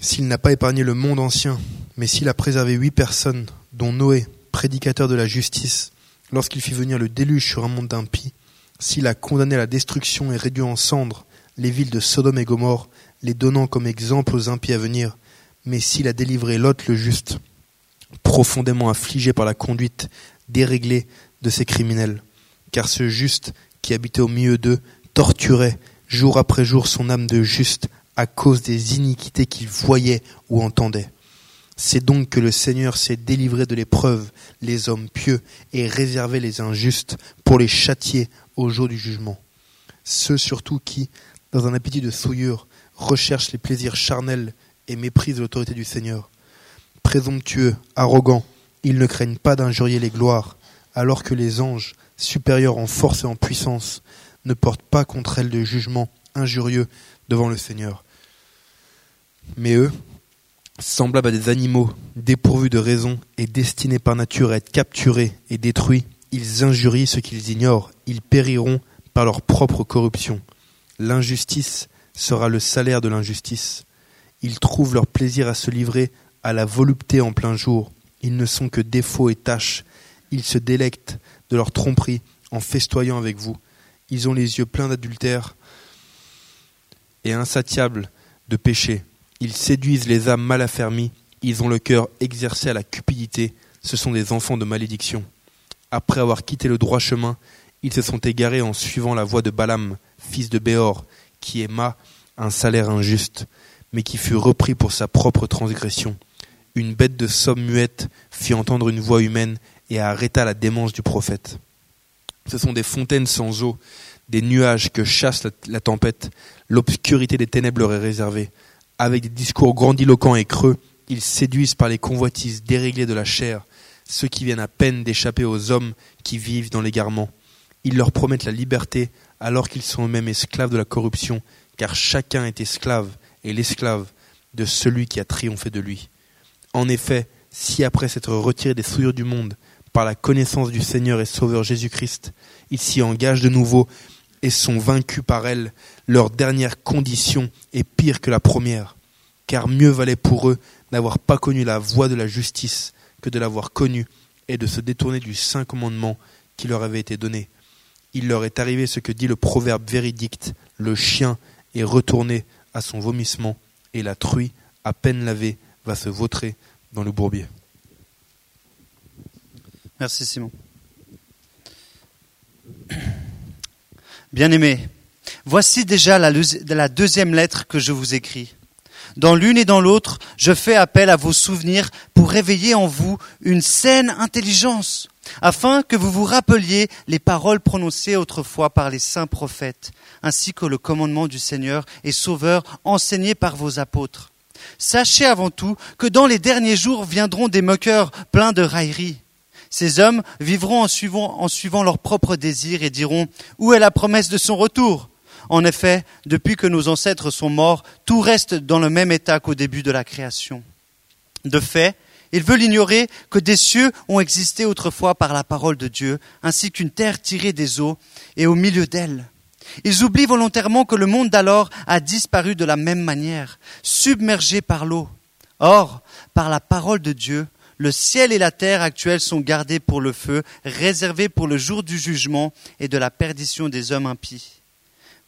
[0.00, 1.60] s'il n'a pas épargné le monde ancien,
[1.96, 5.92] mais s'il a préservé huit personnes, dont Noé, prédicateur de la justice,
[6.32, 8.32] lorsqu'il fit venir le déluge sur un monde d'impies,
[8.78, 12.44] s'il a condamné à la destruction et réduit en cendres les villes de Sodome et
[12.44, 12.88] Gomorre,
[13.22, 15.16] les donnant comme exemple aux impies à venir,
[15.64, 17.38] mais s'il a délivré Lot le juste,
[18.22, 20.08] profondément affligé par la conduite
[20.48, 21.06] déréglée
[21.42, 22.22] de ces criminels,
[22.72, 24.80] car ce juste qui habitait au milieu d'eux
[25.14, 30.62] torturait jour après jour son âme de juste à cause des iniquités qu'il voyait ou
[30.62, 31.10] entendait.
[31.76, 34.30] C'est donc que le Seigneur s'est délivré de l'épreuve
[34.62, 35.40] les hommes pieux
[35.72, 39.38] et réservé les injustes pour les châtier au jour du jugement.
[40.04, 41.10] Ceux surtout qui,
[41.52, 44.54] dans un appétit de souillure, recherchent les plaisirs charnels
[44.88, 46.30] et méprisent l'autorité du Seigneur.
[47.02, 48.44] Présomptueux, arrogants,
[48.82, 50.56] ils ne craignent pas d'injurier les gloires,
[50.94, 54.02] alors que les anges, supérieurs en force et en puissance,
[54.44, 56.86] ne portent pas contre elles de jugement injurieux
[57.28, 58.04] devant le Seigneur.
[59.56, 59.92] Mais eux,
[60.78, 65.58] semblables à des animaux dépourvus de raison et destinés par nature à être capturés et
[65.58, 68.80] détruits, ils injurient ce qu'ils ignorent, ils périront
[69.12, 70.40] par leur propre corruption.
[70.98, 73.84] L'injustice sera le salaire de l'injustice.
[74.42, 76.10] Ils trouvent leur plaisir à se livrer
[76.42, 77.92] à la volupté en plein jour.
[78.20, 79.84] Ils ne sont que défauts et tâches.
[80.32, 81.20] Ils se délectent
[81.50, 82.20] de leur tromperie
[82.50, 83.56] en festoyant avec vous.
[84.10, 85.54] Ils ont les yeux pleins d'adultère
[87.22, 88.10] et insatiables
[88.48, 89.04] de péché.
[89.38, 91.12] Ils séduisent les âmes mal affermies.
[91.42, 93.54] Ils ont le cœur exercé à la cupidité.
[93.82, 95.24] Ce sont des enfants de malédiction
[95.94, 97.36] après avoir quitté le droit chemin,
[97.82, 101.04] ils se sont égarés en suivant la voie de Balaam, fils de Béor,
[101.40, 101.96] qui aima
[102.36, 103.46] un salaire injuste,
[103.92, 106.16] mais qui fut repris pour sa propre transgression.
[106.74, 111.02] Une bête de somme muette fit entendre une voix humaine et arrêta la démence du
[111.02, 111.58] prophète.
[112.46, 113.78] Ce sont des fontaines sans eau,
[114.28, 116.30] des nuages que chasse la, tempête,
[116.68, 118.50] l'obscurité des ténèbres leur est réservée.
[118.98, 120.76] Avec des discours grandiloquents et creux,
[121.08, 123.64] ils séduisent par les convoitises déréglées de la chair,
[124.04, 127.30] ceux qui viennent à peine d'échapper aux hommes qui vivent dans l'égarement.
[127.84, 131.42] Ils leur promettent la liberté alors qu'ils sont eux-mêmes esclaves de la corruption,
[131.76, 133.08] car chacun est esclave
[133.42, 134.06] et l'esclave
[134.54, 136.08] de celui qui a triomphé de lui.
[136.72, 139.56] En effet, si après s'être retirés des souillures du monde,
[139.92, 142.32] par la connaissance du Seigneur et Sauveur Jésus-Christ,
[142.70, 143.88] ils s'y engagent de nouveau
[144.42, 145.72] et sont vaincus par elle,
[146.08, 148.96] leur dernière condition est pire que la première,
[149.46, 150.58] car mieux valait pour eux
[150.90, 152.92] n'avoir pas connu la voie de la justice
[153.24, 154.04] que de l'avoir connu
[154.48, 156.18] et de se détourner du saint commandement
[156.58, 157.48] qui leur avait été donné.
[158.12, 161.38] Il leur est arrivé ce que dit le proverbe véridique le chien
[161.74, 163.56] est retourné à son vomissement,
[163.94, 165.56] et la truie, à peine lavée,
[165.86, 166.54] va se vautrer
[166.92, 167.46] dans le bourbier.
[169.98, 170.50] Merci Simon.
[174.34, 174.86] Bien-aimés,
[175.46, 178.54] voici déjà la, la deuxième lettre que je vous écris.
[179.16, 183.16] Dans l'une et dans l'autre, je fais appel à vos souvenirs pour réveiller en vous
[183.40, 185.08] une saine intelligence,
[185.40, 190.66] afin que vous vous rappeliez les paroles prononcées autrefois par les saints prophètes, ainsi que
[190.66, 194.32] le commandement du Seigneur et Sauveur enseigné par vos apôtres.
[194.78, 199.18] Sachez avant tout que dans les derniers jours viendront des moqueurs pleins de railleries.
[199.70, 203.90] Ces hommes vivront en suivant, en suivant leurs propres désirs et diront Où est la
[203.90, 205.08] promesse de son retour?
[205.48, 209.54] En effet, depuis que nos ancêtres sont morts, tout reste dans le même état qu'au
[209.54, 210.62] début de la création.
[211.44, 211.96] De fait,
[212.32, 216.72] ils veulent ignorer que des cieux ont existé autrefois par la parole de Dieu, ainsi
[216.72, 217.96] qu'une terre tirée des eaux
[218.36, 219.26] et au milieu d'elle.
[219.84, 224.84] Ils oublient volontairement que le monde d'alors a disparu de la même manière, submergé par
[224.84, 225.08] l'eau.
[225.60, 226.02] Or,
[226.34, 227.46] par la parole de Dieu,
[227.78, 231.82] le ciel et la terre actuels sont gardés pour le feu, réservés pour le jour
[231.82, 234.63] du jugement et de la perdition des hommes impies.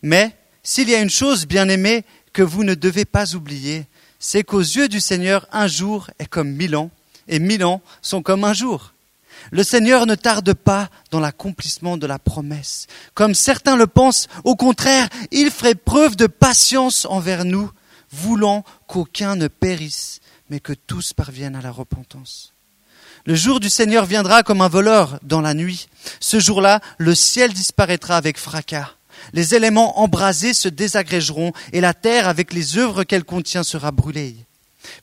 [0.06, 3.86] Mais s'il y a une chose, bien aimée, que vous ne devez pas oublier,
[4.20, 6.92] c'est qu'aux yeux du Seigneur, un jour est comme mille ans,
[7.26, 8.92] et mille ans sont comme un jour.
[9.50, 12.86] Le Seigneur ne tarde pas dans l'accomplissement de la promesse.
[13.14, 17.68] Comme certains le pensent, au contraire, il ferait preuve de patience envers nous,
[18.12, 22.52] voulant qu'aucun ne périsse, mais que tous parviennent à la repentance.
[23.24, 25.88] Le jour du Seigneur viendra comme un voleur dans la nuit.
[26.20, 28.92] Ce jour-là, le ciel disparaîtra avec fracas.
[29.32, 34.36] Les éléments embrasés se désagrégeront et la terre avec les œuvres qu'elle contient sera brûlée.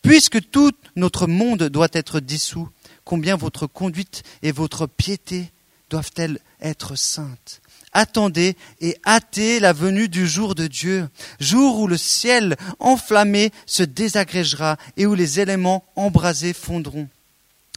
[0.02, 2.70] Puisque tout notre monde doit être dissous,
[3.04, 5.52] combien votre conduite et votre piété
[5.90, 7.62] doivent-elles être saintes?
[7.94, 11.08] Attendez et hâtez la venue du jour de Dieu,
[11.40, 17.08] jour où le ciel enflammé se désagrégera et où les éléments embrasés fondront.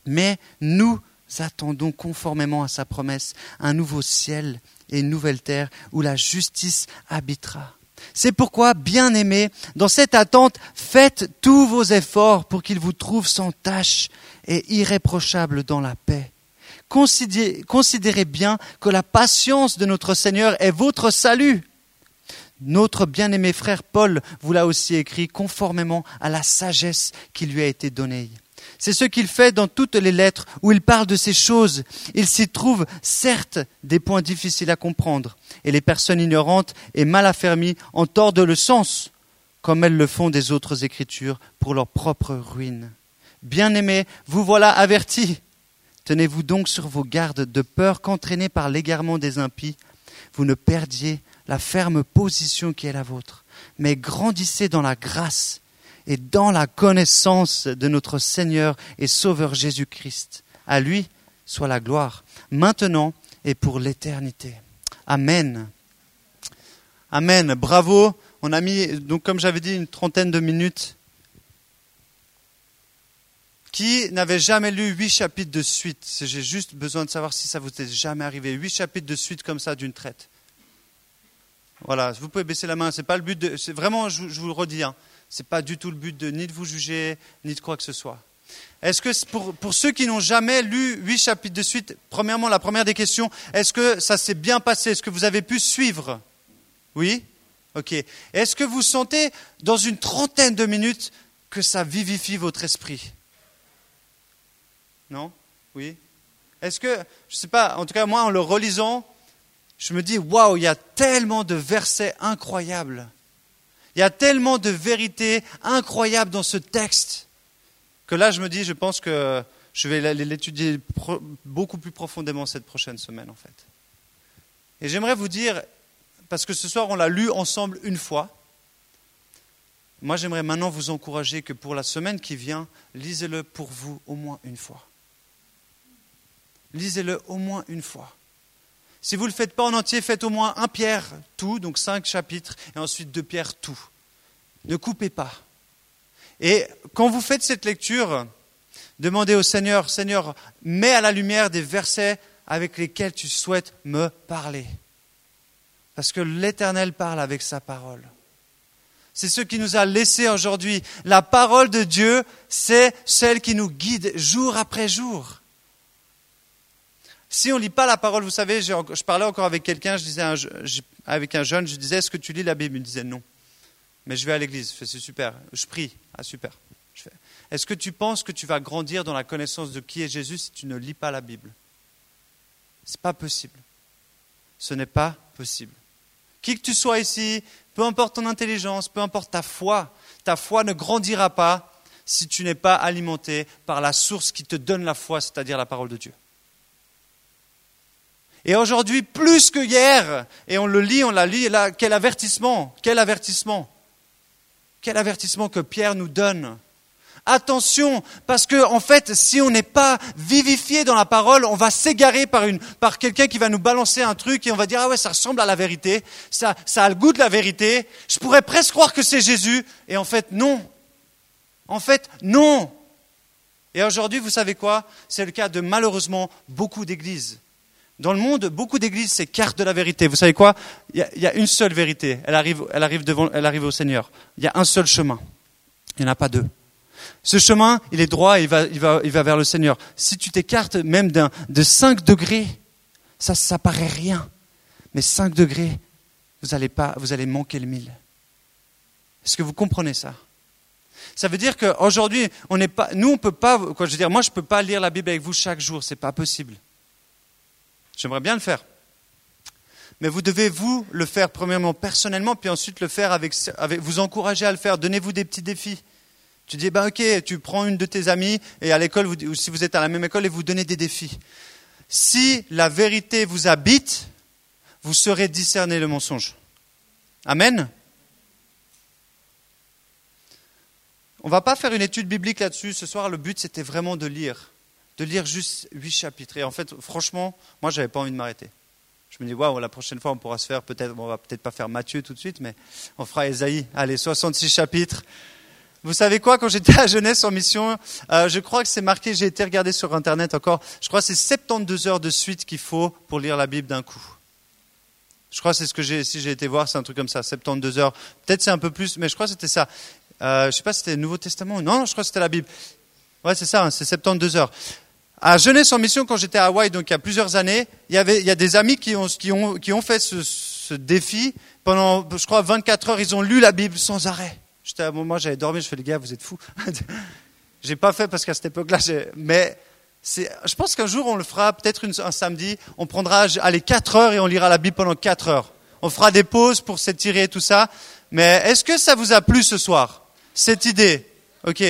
[0.07, 0.99] Mais nous
[1.39, 6.87] attendons conformément à sa promesse un nouveau ciel et une nouvelle terre où la justice
[7.09, 7.77] habitera.
[8.15, 13.53] C'est pourquoi, bien-aimés, dans cette attente, faites tous vos efforts pour qu'il vous trouve sans
[13.53, 14.09] tache
[14.47, 16.33] et irréprochable dans la paix.
[16.89, 21.63] Considérez bien que la patience de notre Seigneur est votre salut.
[22.61, 27.67] Notre bien-aimé frère Paul vous l'a aussi écrit conformément à la sagesse qui lui a
[27.67, 28.31] été donnée.
[28.79, 31.85] C'est ce qu'il fait dans toutes les lettres où il parle de ces choses.
[32.15, 37.27] Il s'y trouve certes des points difficiles à comprendre, et les personnes ignorantes et mal
[37.27, 39.13] affermies en tordent le sens,
[39.63, 42.91] comme elles le font des autres écritures, pour leur propre ruine.
[43.43, 45.41] Bien-aimés, vous voilà avertis.
[46.05, 49.77] Tenez-vous donc sur vos gardes de peur qu'entraînés par l'égarement des impies,
[50.35, 53.45] vous ne perdiez la ferme position qui est la vôtre,
[53.79, 55.61] mais grandissez dans la grâce
[56.07, 60.45] et dans la connaissance de notre Seigneur et Sauveur Jésus-Christ.
[60.67, 61.09] À lui
[61.45, 63.15] soit la gloire, maintenant
[63.45, 64.55] et pour l'éternité.
[65.07, 65.69] Amen.
[67.11, 67.55] Amen.
[67.55, 68.15] Bravo.
[68.43, 70.97] On a mis, donc comme j'avais dit, une trentaine de minutes.
[73.73, 76.07] Qui n'avait jamais lu huit chapitres de suite?
[76.23, 78.53] J'ai juste besoin de savoir si ça vous est jamais arrivé.
[78.53, 80.29] Huit chapitres de suite comme ça d'une traite.
[81.85, 82.91] Voilà, vous pouvez baisser la main.
[82.91, 84.83] C'est pas le but vraiment, je, vous le redis.
[84.83, 84.95] Hein.
[85.29, 87.77] Ce n'est pas du tout le but de ni de vous juger, ni de quoi
[87.77, 88.23] que ce soit.
[88.83, 92.59] Est-ce que pour, pour, ceux qui n'ont jamais lu huit chapitres de suite, premièrement, la
[92.59, 94.91] première des questions, est-ce que ça s'est bien passé?
[94.91, 96.21] Est-ce que vous avez pu suivre?
[96.95, 97.25] Oui?
[97.75, 97.93] Ok.
[98.33, 99.31] Est-ce que vous sentez
[99.63, 101.13] dans une trentaine de minutes
[101.51, 103.13] que ça vivifie votre esprit?
[105.11, 105.33] Non?
[105.75, 105.97] Oui?
[106.63, 106.95] Est-ce que,
[107.29, 109.07] je ne sais pas, en tout cas moi en le relisant,
[109.79, 113.09] je me dis, waouh, il y a tellement de versets incroyables.
[113.97, 117.29] Il y a tellement de vérités incroyables dans ce texte
[118.07, 120.79] que là, je me dis, je pense que je vais l'étudier
[121.45, 123.67] beaucoup plus profondément cette prochaine semaine, en fait.
[124.83, 125.63] Et j'aimerais vous dire,
[126.29, 128.37] parce que ce soir, on l'a lu ensemble une fois.
[130.03, 134.15] Moi, j'aimerais maintenant vous encourager que pour la semaine qui vient, lisez-le pour vous au
[134.15, 134.87] moins une fois.
[136.75, 138.15] Lisez-le au moins une fois.
[139.07, 141.05] Si vous ne le faites pas en entier, faites au moins un Pierre
[141.37, 143.79] tout, donc cinq chapitres, et ensuite deux Pierre tout.
[144.65, 145.33] Ne coupez pas.
[146.41, 148.27] Et quand vous faites cette lecture,
[148.99, 154.09] demandez au Seigneur, Seigneur, mets à la lumière des versets avec lesquels tu souhaites me
[154.09, 154.67] parler.
[155.95, 158.03] Parce que l'Éternel parle avec sa parole.
[159.15, 160.83] C'est ce qui nous a laissé aujourd'hui.
[161.05, 165.43] La parole de Dieu, c'est celle qui nous guide jour après jour.
[167.37, 170.05] Si on ne lit pas la parole, vous savez, je parlais encore avec quelqu'un, je
[170.05, 170.23] disais
[171.05, 172.79] avec un jeune, je disais, est-ce que tu lis la Bible?
[172.79, 173.23] Il disait non.
[174.07, 175.35] Mais je vais à l'église, c'est super.
[175.53, 176.51] Je prie, ah super.
[177.51, 180.39] Est-ce que tu penses que tu vas grandir dans la connaissance de qui est Jésus
[180.39, 181.53] si tu ne lis pas la Bible?
[182.87, 183.59] Ce n'est pas possible.
[184.59, 185.75] Ce n'est pas possible.
[186.41, 190.65] Qui que tu sois ici, peu importe ton intelligence, peu importe ta foi, ta foi
[190.65, 194.95] ne grandira pas si tu n'es pas alimenté par la source qui te donne la
[194.95, 196.15] foi, c'est-à-dire la parole de Dieu.
[198.47, 202.73] Et aujourd'hui, plus que hier, et on le lit, on la lit, là, quel avertissement,
[202.81, 203.69] quel avertissement.
[204.81, 206.57] Quel avertissement que Pierre nous donne.
[207.29, 211.73] Attention, parce que en fait, si on n'est pas vivifié dans la parole, on va
[211.73, 214.97] s'égarer par, quelqu'un qui va nous balancer un truc et on va dire ah ouais,
[214.97, 217.89] ça ressemble à la vérité, ça, ça a le goût de la vérité.
[218.07, 220.65] Je pourrais presque croire que c'est Jésus, et en fait non.
[221.67, 222.73] En fait non.
[223.75, 224.85] Et aujourd'hui, vous savez quoi?
[225.09, 227.41] C'est le cas de malheureusement beaucoup d'églises.
[227.99, 230.07] Dans le monde, beaucoup d'églises s'écartent de la vérité.
[230.07, 230.55] Vous savez quoi?
[230.93, 232.19] Il y, a, une seule vérité.
[232.25, 234.11] Elle arrive, elle arrive devant, elle arrive au Seigneur.
[234.37, 235.19] Il y a un seul chemin.
[235.97, 236.45] Il n'y en a pas deux.
[237.23, 239.79] Ce chemin, il est droit et il va, il va, il va vers le Seigneur.
[239.97, 242.47] Si tu t'écartes même d'un, de 5 degrés,
[243.19, 244.29] ça, ça paraît rien.
[244.93, 245.79] Mais 5 degrés,
[246.43, 247.91] vous allez, pas, vous allez manquer le mille.
[249.25, 250.15] Est-ce que vous comprenez ça?
[251.15, 254.11] Ça veut dire qu'aujourd'hui, on n'est pas, nous, on peut pas, quoi, je veux dire,
[254.11, 255.83] moi, je peux pas lire la Bible avec vous chaque jour.
[255.83, 256.55] C'est pas possible.
[257.97, 258.65] J'aimerais bien le faire.
[260.01, 263.35] Mais vous devez vous le faire premièrement personnellement, puis ensuite le faire avec,
[263.81, 264.77] vous encourager à le faire.
[264.77, 265.83] Donnez-vous des petits défis.
[266.47, 269.51] Tu dis, ben ok, tu prends une de tes amies et à l'école, ou si
[269.51, 271.19] vous êtes à la même école, et vous donnez des défis.
[271.89, 274.07] Si la vérité vous habite,
[274.83, 276.35] vous saurez discerner le mensonge.
[277.25, 277.69] Amen.
[281.23, 282.73] On ne va pas faire une étude biblique là-dessus.
[282.73, 284.53] Ce soir, le but, c'était vraiment de lire.
[284.99, 286.37] De lire juste huit chapitres.
[286.37, 288.51] Et en fait, franchement, moi, je n'avais pas envie de m'arrêter.
[289.11, 291.43] Je me dis, waouh, la prochaine fois, on pourra se faire peut-être, on va peut-être
[291.43, 292.55] pas faire Matthieu tout de suite, mais
[292.99, 293.67] on fera Esaïe.
[293.75, 295.03] Allez, 66 chapitres.
[295.83, 297.79] Vous savez quoi, quand j'étais à Jeunesse en mission,
[298.11, 301.07] euh, je crois que c'est marqué, j'ai été regardé sur Internet encore, je crois que
[301.07, 304.03] c'est 72 heures de suite qu'il faut pour lire la Bible d'un coup.
[305.31, 307.09] Je crois que c'est ce que j'ai, si j'ai été voir, c'est un truc comme
[307.09, 307.93] ça, 72 heures.
[308.25, 309.69] Peut-être c'est un peu plus, mais je crois que c'était ça.
[310.23, 311.63] Euh, je sais pas si c'était le Nouveau Testament.
[311.63, 312.49] Non, je crois que c'était la Bible.
[313.23, 314.51] Ouais, c'est ça, hein, c'est 72 heures.
[315.21, 317.95] À Jeunesse en mission, quand j'étais à Hawaï, donc il y a plusieurs années, il
[317.95, 320.23] y, avait, il y a des amis qui ont, qui ont, qui ont fait ce,
[320.23, 321.35] ce défi.
[321.65, 324.39] Pendant, je crois, 24 heures, ils ont lu la Bible sans arrêt.
[324.63, 326.39] J'étais à un moment, j'avais dormi, je fais les gars, vous êtes fous.
[327.63, 328.79] j'ai pas fait parce qu'à cette époque-là,
[329.17, 329.57] mais
[330.15, 334.13] je pense qu'un jour on le fera, peut-être un samedi, on prendra allez, 4 heures
[334.13, 335.53] et on lira la Bible pendant 4 heures.
[335.83, 337.69] On fera des pauses pour s'étirer et tout ça.
[338.11, 340.03] Mais est-ce que ça vous a plu ce soir
[340.35, 341.07] Cette idée?
[341.47, 341.63] Ok.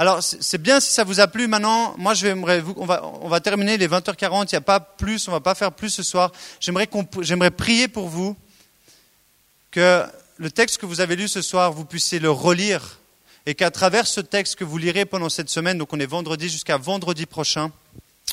[0.00, 1.48] Alors c'est bien si ça vous a plu.
[1.48, 4.44] Maintenant, moi je vais, on va, on va terminer les 20h40.
[4.44, 6.30] Il n'y a pas plus, on va pas faire plus ce soir.
[6.60, 6.88] J'aimerais,
[7.20, 8.36] j'aimerais prier pour vous
[9.72, 10.04] que
[10.36, 13.00] le texte que vous avez lu ce soir, vous puissiez le relire
[13.44, 16.48] et qu'à travers ce texte que vous lirez pendant cette semaine, donc on est vendredi
[16.48, 17.72] jusqu'à vendredi prochain,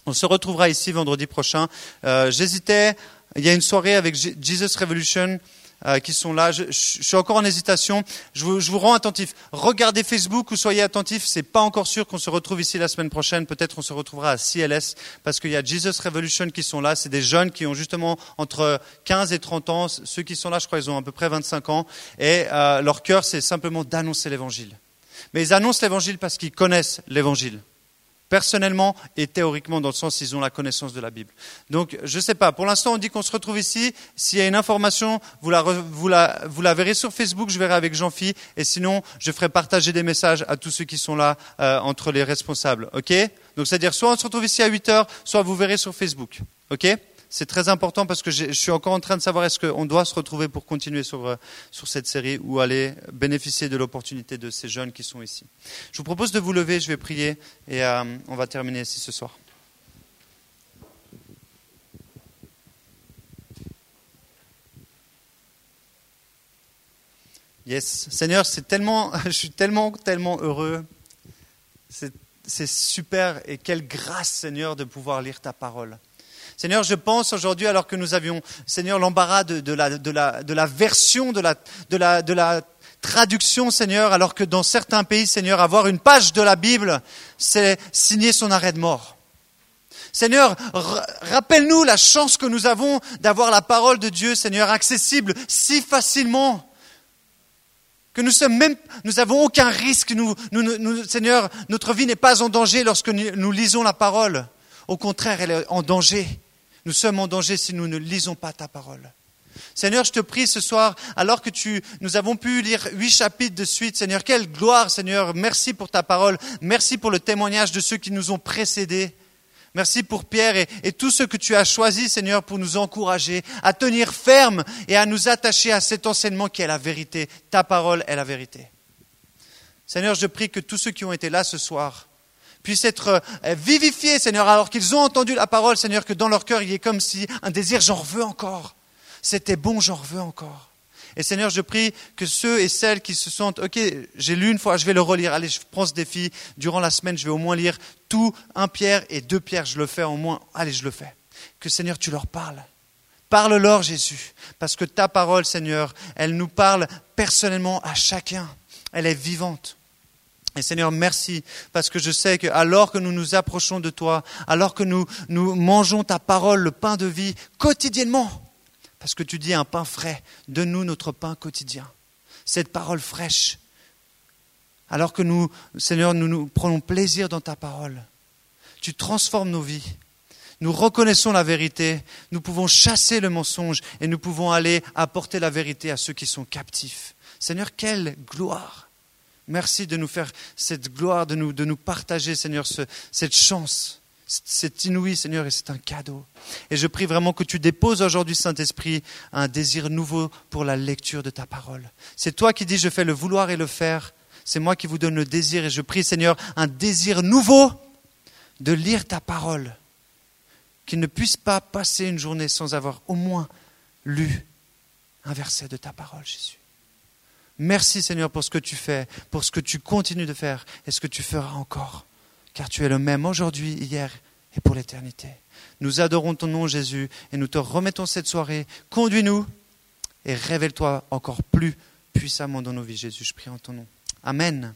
[0.06, 1.68] on se retrouvera ici vendredi prochain.
[2.04, 2.96] Euh, J'hésitais,
[3.36, 5.40] il y a une soirée avec Jesus Revolution
[5.86, 6.52] euh, qui sont là.
[6.52, 8.04] Je, je, suis encore en hésitation.
[8.34, 9.34] Je vous, je vous, rends attentif.
[9.52, 11.26] Regardez Facebook ou soyez attentifs.
[11.26, 13.46] C'est pas encore sûr qu'on se retrouve ici la semaine prochaine.
[13.46, 16.96] Peut-être on se retrouvera à CLS parce qu'il y a Jesus Revolution qui sont là.
[16.96, 19.88] C'est des jeunes qui ont justement entre 15 et 30 ans.
[19.88, 21.86] Ceux qui sont là, je crois, ils ont à peu près 25 ans.
[22.20, 24.78] Et euh, leur cœur, c'est simplement d'annoncer l'évangile.
[25.34, 27.60] Mais ils annoncent l'évangile parce qu'ils connaissent l'évangile
[28.36, 31.32] personnellement et théoriquement, dans le sens ils ont la connaissance de la Bible.
[31.70, 32.52] Donc, je ne sais pas.
[32.52, 33.96] Pour l'instant, on dit qu'on se retrouve ici.
[34.18, 38.34] S'il y a une information, vous la, verrez sur Facebook, je verrai avec Jean-Phi.
[38.58, 42.12] Et sinon, je ferai partager des messages à tous ceux qui sont là euh, entre
[42.12, 42.90] les responsables.
[42.92, 43.14] OK?
[43.56, 46.42] Donc, c'est-à-dire, soit on se retrouve ici à 8 heures, soit vous verrez sur Facebook.
[46.72, 46.86] OK?
[47.36, 50.06] C'est très important parce que je suis encore en train de savoir est-ce qu'on doit
[50.06, 51.36] se retrouver pour continuer sur, euh,
[51.70, 55.44] sur cette série ou aller bénéficier de l'opportunité de ces jeunes qui sont ici.
[55.92, 59.02] Je vous propose de vous lever, je vais prier et euh, on va terminer ici
[59.02, 59.38] ce soir.
[67.66, 70.86] Yes, Seigneur, c'est tellement, je suis tellement, tellement heureux.
[71.90, 75.98] C'est super et quelle grâce, Seigneur, de pouvoir lire ta parole.
[76.58, 82.62] Seigneur, je pense aujourd'hui, alors que nous avions, Seigneur, l'embarras de, la, version, de la,
[83.02, 87.02] traduction, Seigneur, alors que dans certains pays, Seigneur, avoir une page de la Bible,
[87.38, 89.18] c'est signer son arrêt de mort.
[90.14, 90.56] Seigneur,
[91.22, 96.72] rappelle-nous la chance que nous avons d'avoir la parole de Dieu, Seigneur, accessible si facilement
[98.14, 100.36] que nous sommes même, nous avons aucun risque, nous,
[101.04, 104.48] Seigneur, notre vie n'est pas en danger lorsque nous lisons la parole.
[104.88, 106.26] Au contraire, elle est en danger.
[106.86, 109.12] Nous sommes en danger si nous ne lisons pas ta parole.
[109.74, 111.50] Seigneur, je te prie ce soir, alors que
[112.02, 115.34] nous avons pu lire huit chapitres de suite, Seigneur, quelle gloire, Seigneur.
[115.34, 116.38] Merci pour ta parole.
[116.62, 119.16] Merci pour le témoignage de ceux qui nous ont précédés.
[119.74, 123.44] Merci pour Pierre et, et tout ce que tu as choisi, Seigneur, pour nous encourager
[123.64, 127.28] à tenir ferme et à nous attacher à cet enseignement qui est la vérité.
[127.50, 128.70] Ta parole est la vérité.
[129.86, 132.08] Seigneur, je prie que tous ceux qui ont été là ce soir,
[132.66, 136.44] puissent être euh, vivifiés, Seigneur, alors qu'ils ont entendu la parole, Seigneur, que dans leur
[136.44, 138.76] cœur, il y ait comme si un désir, j'en veux encore.
[139.22, 140.70] C'était bon, j'en veux encore.
[141.16, 143.80] Et Seigneur, je prie que ceux et celles qui se sentent, ok,
[144.16, 146.90] j'ai lu une fois, je vais le relire, allez, je prends ce défi, durant la
[146.90, 147.78] semaine, je vais au moins lire
[148.10, 151.16] tout, un Pierre et deux Pierre, je le fais au moins, allez, je le fais.
[151.60, 152.62] Que Seigneur, tu leur parles.
[153.30, 158.50] Parle-leur, Jésus, parce que ta parole, Seigneur, elle nous parle personnellement à chacun.
[158.92, 159.78] Elle est vivante.
[160.58, 161.44] Et Seigneur, merci,
[161.74, 165.06] parce que je sais que alors que nous nous approchons de toi, alors que nous,
[165.28, 168.32] nous mangeons ta parole, le pain de vie, quotidiennement,
[169.00, 171.86] parce que tu dis un pain frais, donne-nous notre pain quotidien,
[172.46, 173.60] cette parole fraîche,
[174.90, 178.02] alors que nous, Seigneur, nous nous prenons plaisir dans ta parole,
[178.80, 179.98] tu transformes nos vies.
[180.62, 182.02] Nous reconnaissons la vérité,
[182.32, 186.26] nous pouvons chasser le mensonge et nous pouvons aller apporter la vérité à ceux qui
[186.26, 187.14] sont captifs.
[187.40, 188.85] Seigneur, quelle gloire
[189.48, 192.82] Merci de nous faire cette gloire, de nous, partager, Seigneur, ce,
[193.12, 194.02] cette chance.
[194.28, 196.26] C'est inouï, Seigneur, et c'est un cadeau.
[196.72, 201.22] Et je prie vraiment que tu déposes aujourd'hui, Saint-Esprit, un désir nouveau pour la lecture
[201.22, 201.92] de ta parole.
[202.16, 204.14] C'est toi qui dis, je fais le vouloir et le faire.
[204.44, 207.72] C'est moi qui vous donne le désir, et je prie, Seigneur, un désir nouveau
[208.62, 209.76] de lire ta parole.
[210.88, 213.48] Qu'il ne puisse pas passer une journée sans avoir au moins
[214.06, 214.46] lu
[215.24, 216.58] un verset de ta parole, Jésus.
[217.58, 220.92] Merci Seigneur pour ce que tu fais, pour ce que tu continues de faire et
[220.92, 222.06] ce que tu feras encore.
[222.54, 224.12] Car tu es le même aujourd'hui, hier
[224.56, 225.28] et pour l'éternité.
[225.82, 228.66] Nous adorons ton nom Jésus et nous te remettons cette soirée.
[228.90, 229.46] Conduis-nous
[230.26, 231.76] et révèle-toi encore plus
[232.14, 233.24] puissamment dans nos vies Jésus.
[233.24, 233.86] Je prie en ton nom.
[234.24, 234.74] Amen.